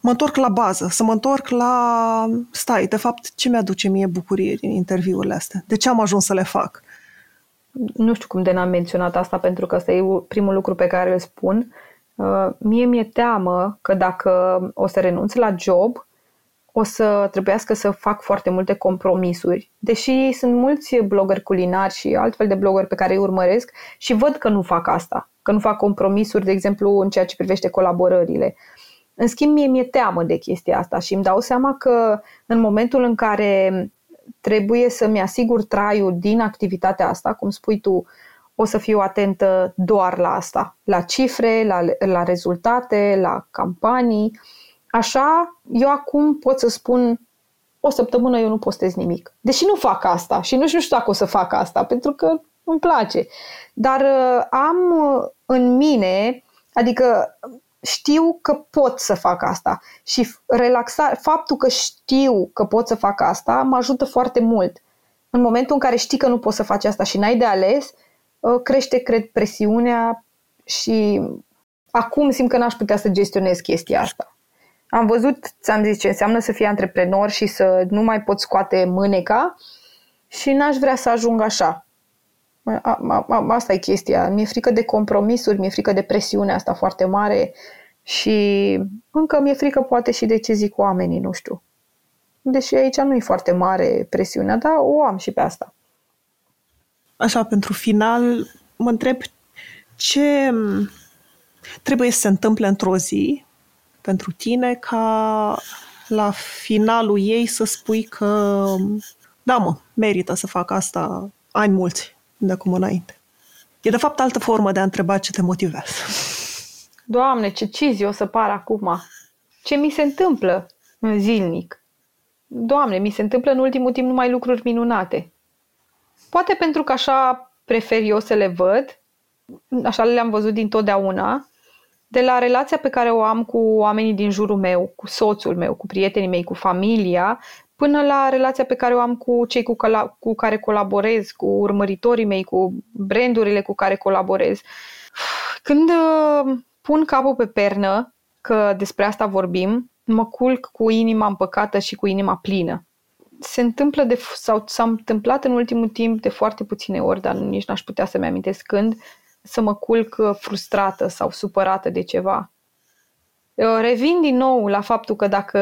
mă 0.00 0.10
întorc 0.10 0.36
la 0.36 0.48
bază, 0.48 0.88
să 0.90 1.02
mă 1.02 1.12
întorc 1.12 1.48
la, 1.48 2.26
stai, 2.50 2.86
de 2.86 2.96
fapt, 2.96 3.34
ce 3.34 3.48
mi-aduce 3.48 3.88
mie 3.88 4.06
bucurie 4.06 4.54
din 4.54 4.70
interviurile 4.70 5.34
astea? 5.34 5.64
De 5.66 5.76
ce 5.76 5.88
am 5.88 6.00
ajuns 6.00 6.24
să 6.24 6.34
le 6.34 6.42
fac? 6.42 6.82
Nu 7.94 8.14
știu 8.14 8.26
cum 8.28 8.42
de 8.42 8.52
n-am 8.52 8.68
menționat 8.68 9.16
asta, 9.16 9.38
pentru 9.38 9.66
că 9.66 9.76
ăsta 9.76 9.92
e 9.92 10.04
primul 10.28 10.54
lucru 10.54 10.74
pe 10.74 10.86
care 10.86 11.12
îl 11.12 11.18
spun. 11.18 11.74
Uh, 12.14 12.48
mie 12.58 12.84
mi-e 12.84 13.04
teamă 13.04 13.78
că 13.82 13.94
dacă 13.94 14.60
o 14.74 14.86
să 14.86 15.00
renunț 15.00 15.34
la 15.34 15.54
job, 15.58 16.06
o 16.72 16.82
să 16.82 17.28
trebuiască 17.30 17.74
să 17.74 17.90
fac 17.90 18.22
foarte 18.22 18.50
multe 18.50 18.74
compromisuri. 18.74 19.70
Deși 19.78 20.32
sunt 20.32 20.54
mulți 20.54 20.96
blogări 20.96 21.42
culinari 21.42 21.94
și 21.94 22.14
altfel 22.14 22.46
de 22.46 22.54
blogări 22.54 22.86
pe 22.86 22.94
care 22.94 23.12
îi 23.12 23.18
urmăresc 23.18 23.72
și 23.98 24.12
văd 24.12 24.36
că 24.36 24.48
nu 24.48 24.62
fac 24.62 24.88
asta, 24.88 25.30
că 25.42 25.52
nu 25.52 25.58
fac 25.58 25.76
compromisuri, 25.76 26.44
de 26.44 26.50
exemplu, 26.50 26.98
în 26.98 27.10
ceea 27.10 27.24
ce 27.24 27.36
privește 27.36 27.68
colaborările. 27.68 28.56
În 29.14 29.26
schimb, 29.26 29.52
mie 29.52 29.66
mi-e 29.66 29.84
teamă 29.84 30.22
de 30.22 30.36
chestia 30.36 30.78
asta 30.78 30.98
și 30.98 31.14
îmi 31.14 31.22
dau 31.22 31.40
seama 31.40 31.76
că 31.78 32.20
în 32.46 32.60
momentul 32.60 33.02
în 33.02 33.14
care 33.14 33.90
trebuie 34.40 34.90
să-mi 34.90 35.20
asigur 35.20 35.64
traiul 35.64 36.18
din 36.18 36.40
activitatea 36.40 37.08
asta, 37.08 37.34
cum 37.34 37.50
spui 37.50 37.80
tu, 37.80 38.04
o 38.54 38.64
să 38.64 38.78
fiu 38.78 38.98
atentă 38.98 39.72
doar 39.76 40.18
la 40.18 40.34
asta, 40.34 40.76
la 40.84 41.00
cifre, 41.00 41.64
la, 41.66 41.80
la 42.06 42.22
rezultate, 42.22 43.18
la 43.20 43.46
campanii, 43.50 44.40
Așa, 44.92 45.58
eu 45.72 45.90
acum 45.90 46.38
pot 46.38 46.58
să 46.58 46.68
spun 46.68 47.20
o 47.80 47.90
săptămână 47.90 48.38
eu 48.38 48.48
nu 48.48 48.58
postez 48.58 48.94
nimic. 48.94 49.34
Deși 49.40 49.64
nu 49.64 49.74
fac 49.74 50.04
asta 50.04 50.42
și 50.42 50.56
nu 50.56 50.66
știu 50.66 50.80
dacă 50.90 51.10
o 51.10 51.12
să 51.12 51.24
fac 51.24 51.52
asta, 51.52 51.84
pentru 51.84 52.12
că 52.12 52.40
îmi 52.64 52.78
place. 52.78 53.26
Dar 53.72 54.00
uh, 54.00 54.46
am 54.50 54.76
în 55.46 55.76
mine, 55.76 56.44
adică 56.72 57.38
știu 57.80 58.38
că 58.42 58.54
pot 58.54 58.98
să 58.98 59.14
fac 59.14 59.42
asta 59.42 59.80
și 60.02 60.34
relaxa, 60.46 61.14
faptul 61.20 61.56
că 61.56 61.68
știu 61.68 62.50
că 62.52 62.64
pot 62.64 62.88
să 62.88 62.94
fac 62.94 63.20
asta 63.20 63.62
mă 63.62 63.76
ajută 63.76 64.04
foarte 64.04 64.40
mult. 64.40 64.82
În 65.30 65.40
momentul 65.40 65.74
în 65.74 65.80
care 65.80 65.96
știi 65.96 66.18
că 66.18 66.28
nu 66.28 66.38
poți 66.38 66.56
să 66.56 66.62
faci 66.62 66.84
asta 66.84 67.04
și 67.04 67.18
n-ai 67.18 67.36
de 67.36 67.44
ales, 67.44 67.94
uh, 68.40 68.60
crește, 68.62 68.98
cred, 68.98 69.24
presiunea 69.24 70.24
și 70.64 71.20
acum 71.90 72.30
simt 72.30 72.48
că 72.48 72.56
n-aș 72.56 72.74
putea 72.74 72.96
să 72.96 73.08
gestionez 73.08 73.60
chestia 73.60 74.00
asta. 74.00 74.31
Am 74.94 75.06
văzut, 75.06 75.54
ți-am 75.62 75.84
zis 75.84 75.98
ce 75.98 76.08
înseamnă 76.08 76.38
să 76.38 76.52
fii 76.52 76.64
antreprenor 76.64 77.30
și 77.30 77.46
să 77.46 77.86
nu 77.90 78.02
mai 78.02 78.22
poți 78.22 78.42
scoate 78.42 78.84
mâneca 78.84 79.54
și 80.26 80.52
n-aș 80.52 80.76
vrea 80.76 80.96
să 80.96 81.08
ajung 81.08 81.40
așa. 81.40 81.86
A, 82.62 82.80
a, 82.82 83.24
a, 83.28 83.46
asta 83.48 83.72
e 83.72 83.76
chestia. 83.76 84.28
Mi-e 84.28 84.44
frică 84.44 84.70
de 84.70 84.84
compromisuri, 84.84 85.58
mi-e 85.58 85.68
frică 85.68 85.92
de 85.92 86.02
presiunea 86.02 86.54
asta 86.54 86.74
foarte 86.74 87.04
mare 87.04 87.54
și 88.02 88.78
încă 89.10 89.40
mi-e 89.40 89.54
frică 89.54 89.80
poate 89.80 90.10
și 90.10 90.26
de 90.26 90.38
ce 90.38 90.52
zic 90.52 90.78
oamenii, 90.78 91.20
nu 91.20 91.32
știu. 91.32 91.62
Deși 92.42 92.74
aici 92.74 93.00
nu 93.00 93.14
e 93.14 93.20
foarte 93.20 93.52
mare 93.52 94.06
presiunea, 94.10 94.56
dar 94.56 94.72
o 94.78 95.02
am 95.02 95.16
și 95.16 95.30
pe 95.30 95.40
asta. 95.40 95.74
Așa, 97.16 97.44
pentru 97.44 97.72
final, 97.72 98.46
mă 98.76 98.90
întreb 98.90 99.16
ce 99.94 100.52
trebuie 101.82 102.10
să 102.10 102.18
se 102.18 102.28
întâmple 102.28 102.66
într-o 102.66 102.96
zi 102.96 103.44
pentru 104.02 104.32
tine 104.32 104.74
ca 104.74 105.56
la 106.08 106.30
finalul 106.62 107.18
ei 107.20 107.46
să 107.46 107.64
spui 107.64 108.02
că 108.02 108.64
da 109.42 109.56
mă, 109.56 109.76
merită 109.94 110.34
să 110.34 110.46
fac 110.46 110.70
asta 110.70 111.30
ani 111.50 111.72
mulți 111.72 112.16
de 112.36 112.52
acum 112.52 112.72
înainte. 112.72 113.16
E 113.80 113.90
de 113.90 113.96
fapt 113.96 114.20
altă 114.20 114.38
formă 114.38 114.72
de 114.72 114.80
a 114.80 114.82
întreba 114.82 115.18
ce 115.18 115.30
te 115.30 115.42
motivează. 115.42 115.92
Doamne, 117.04 117.50
ce 117.50 117.66
cizi 117.66 118.04
o 118.04 118.12
să 118.12 118.26
par 118.26 118.50
acum! 118.50 119.00
Ce 119.62 119.74
mi 119.74 119.90
se 119.90 120.02
întâmplă 120.02 120.66
în 120.98 121.20
zilnic? 121.20 121.82
Doamne, 122.46 122.98
mi 122.98 123.10
se 123.10 123.22
întâmplă 123.22 123.50
în 123.50 123.58
ultimul 123.58 123.92
timp 123.92 124.06
numai 124.06 124.30
lucruri 124.30 124.60
minunate. 124.64 125.32
Poate 126.30 126.54
pentru 126.54 126.82
că 126.82 126.92
așa 126.92 127.50
prefer 127.64 128.02
eu 128.02 128.20
să 128.20 128.34
le 128.34 128.46
văd, 128.46 129.00
așa 129.84 130.04
le-am 130.04 130.30
văzut 130.30 130.54
din 130.54 130.68
totdeauna, 130.68 131.48
de 132.12 132.20
la 132.20 132.38
relația 132.38 132.78
pe 132.78 132.88
care 132.88 133.10
o 133.10 133.22
am 133.22 133.44
cu 133.44 133.58
oamenii 133.58 134.12
din 134.12 134.30
jurul 134.30 134.56
meu, 134.56 134.92
cu 134.96 135.06
soțul 135.06 135.56
meu, 135.56 135.74
cu 135.74 135.86
prietenii 135.86 136.28
mei, 136.28 136.44
cu 136.44 136.54
familia, 136.54 137.40
până 137.76 138.02
la 138.02 138.28
relația 138.28 138.64
pe 138.64 138.74
care 138.74 138.94
o 138.94 138.98
am 138.98 139.16
cu 139.16 139.46
cei 139.46 139.62
cu, 139.62 139.76
cala- 139.76 140.16
cu 140.18 140.34
care 140.34 140.58
colaborez, 140.58 141.30
cu 141.30 141.46
urmăritorii 141.46 142.24
mei, 142.24 142.44
cu 142.44 142.74
brandurile 142.92 143.62
cu 143.62 143.74
care 143.74 143.96
colaborez. 143.96 144.60
Când 145.62 145.88
uh, 145.88 146.58
pun 146.80 147.04
capul 147.04 147.34
pe 147.34 147.46
pernă, 147.46 148.14
că 148.40 148.74
despre 148.78 149.04
asta 149.04 149.26
vorbim, 149.26 149.90
mă 150.04 150.26
culc 150.26 150.68
cu 150.72 150.90
inima 150.90 151.26
împăcată 151.26 151.78
și 151.78 151.94
cu 151.94 152.06
inima 152.06 152.36
plină. 152.36 152.86
Se 153.40 153.60
întâmplă 153.60 154.02
de, 154.02 154.18
sau 154.34 154.62
s-a 154.66 154.82
întâmplat 154.82 155.44
în 155.44 155.52
ultimul 155.52 155.88
timp 155.88 156.20
de 156.20 156.28
foarte 156.28 156.64
puține 156.64 157.00
ori, 157.00 157.20
dar 157.20 157.34
nici 157.34 157.66
n-aș 157.66 157.82
putea 157.82 158.04
să-mi 158.04 158.26
amintesc 158.26 158.66
când, 158.66 158.94
să 159.42 159.60
mă 159.60 159.74
culc 159.74 160.16
frustrată 160.38 161.06
sau 161.06 161.30
supărată 161.30 161.90
de 161.90 162.02
ceva. 162.02 162.50
Eu 163.54 163.76
revin 163.76 164.20
din 164.20 164.36
nou 164.36 164.66
la 164.66 164.80
faptul 164.80 165.16
că 165.16 165.26
dacă 165.26 165.60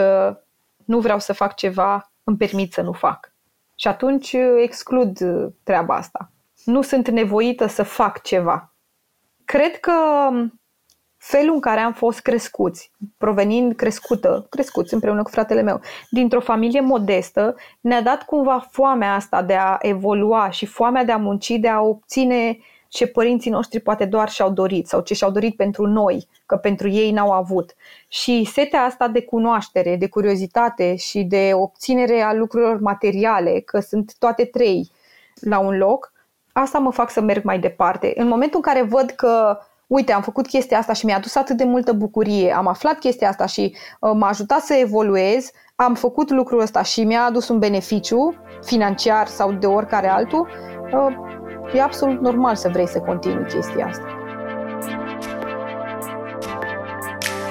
nu 0.85 1.01
vreau 1.01 1.19
să 1.19 1.33
fac 1.33 1.55
ceva, 1.55 2.13
îmi 2.25 2.37
permit 2.37 2.73
să 2.73 2.83
nu 2.83 2.93
fac. 2.93 3.33
Și 3.75 3.89
atunci 3.89 4.37
exclud 4.57 5.19
treaba 5.63 5.97
asta. 5.97 6.31
Nu 6.65 6.83
sunt 6.83 7.09
nevoită 7.09 7.67
să 7.67 7.83
fac 7.83 8.23
ceva. 8.23 8.73
Cred 9.45 9.81
că 9.81 9.93
felul 11.17 11.55
în 11.55 11.61
care 11.61 11.81
am 11.81 11.93
fost 11.93 12.21
crescuți, 12.21 12.91
provenind 13.19 13.75
crescută, 13.75 14.47
crescuți 14.51 14.95
împreună 14.95 15.23
cu 15.23 15.31
fratele 15.31 15.63
meu, 15.63 15.81
dintr-o 16.11 16.41
familie 16.41 16.81
modestă, 16.81 17.57
ne-a 17.81 18.03
dat 18.03 18.23
cumva 18.23 18.59
foamea 18.71 19.15
asta 19.15 19.43
de 19.43 19.55
a 19.55 19.79
evolua 19.81 20.51
și 20.51 20.67
foamea 20.67 21.05
de 21.05 21.13
a 21.13 21.17
munci, 21.17 21.51
de 21.51 21.69
a 21.69 21.81
obține 21.81 22.59
ce 22.91 23.07
părinții 23.07 23.51
noștri 23.51 23.81
poate 23.81 24.05
doar 24.05 24.29
și-au 24.29 24.51
dorit 24.51 24.87
sau 24.87 25.01
ce 25.01 25.15
și-au 25.15 25.31
dorit 25.31 25.57
pentru 25.57 25.87
noi, 25.87 26.29
că 26.47 26.57
pentru 26.57 26.89
ei 26.89 27.11
n-au 27.11 27.31
avut. 27.31 27.75
Și 28.09 28.45
setea 28.45 28.83
asta 28.83 29.09
de 29.09 29.23
cunoaștere, 29.23 29.97
de 29.97 30.09
curiozitate 30.09 30.97
și 30.97 31.23
de 31.23 31.51
obținere 31.55 32.21
a 32.21 32.33
lucrurilor 32.33 32.81
materiale, 32.81 33.61
că 33.61 33.81
sunt 33.81 34.15
toate 34.19 34.45
trei 34.45 34.91
la 35.41 35.59
un 35.59 35.77
loc, 35.77 36.13
asta 36.53 36.79
mă 36.79 36.93
fac 36.93 37.11
să 37.11 37.21
merg 37.21 37.45
mai 37.45 37.59
departe. 37.59 38.13
În 38.17 38.29
momentul 38.29 38.61
în 38.65 38.73
care 38.73 38.87
văd 38.87 39.11
că 39.11 39.59
uite, 39.87 40.13
am 40.13 40.23
făcut 40.23 40.47
chestia 40.47 40.79
asta 40.79 40.93
și 40.93 41.05
mi-a 41.05 41.17
adus 41.17 41.35
atât 41.35 41.57
de 41.57 41.65
multă 41.65 41.93
bucurie, 41.93 42.53
am 42.53 42.67
aflat 42.67 42.99
chestia 42.99 43.29
asta 43.29 43.47
și 43.47 43.77
uh, 44.01 44.11
m-a 44.15 44.29
ajutat 44.29 44.61
să 44.61 44.75
evoluez, 44.75 45.51
am 45.77 45.95
făcut 45.95 46.31
lucrul 46.31 46.61
ăsta 46.61 46.83
și 46.83 47.05
mi-a 47.05 47.23
adus 47.23 47.49
un 47.49 47.59
beneficiu 47.59 48.35
financiar 48.63 49.27
sau 49.27 49.53
de 49.53 49.67
oricare 49.67 50.09
altul, 50.09 50.49
uh, 50.93 51.39
e 51.75 51.83
absolut 51.83 52.21
normal 52.21 52.55
să 52.55 52.69
vrei 52.73 52.89
să 52.89 52.99
continui 52.99 53.45
chestia 53.45 53.87
asta. 53.87 54.05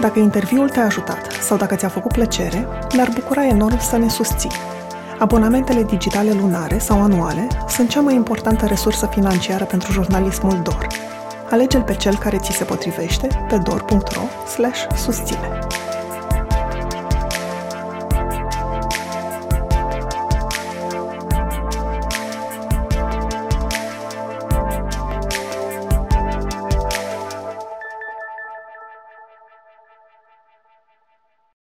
Dacă 0.02 0.20
interviul 0.20 0.70
te-a 0.70 0.86
ajutat 0.86 1.32
sau 1.32 1.58
dacă 1.58 1.76
ți-a 1.76 1.88
făcut 1.88 2.12
plăcere, 2.12 2.68
ne-ar 2.96 3.10
bucura 3.14 3.46
enorm 3.46 3.80
să 3.80 3.98
ne 3.98 4.10
susții. 4.10 4.52
Abonamentele 5.20 5.84
digitale 5.84 6.32
lunare 6.32 6.78
sau 6.78 7.02
anuale 7.02 7.48
sunt 7.68 7.90
cea 7.90 8.02
mai 8.02 8.16
importantă 8.16 8.66
resursă 8.66 9.06
financiară 9.06 9.66
pentru 9.66 9.92
jurnalismul 9.92 10.60
DOR. 10.64 10.88
Alege-l 11.52 11.82
pe 11.82 11.96
cel 11.96 12.18
care 12.18 12.38
ți 12.38 12.52
se 12.52 12.64
potrivește 12.64 13.28
pe 13.50 13.58
dor.ro/susține. 13.58 15.60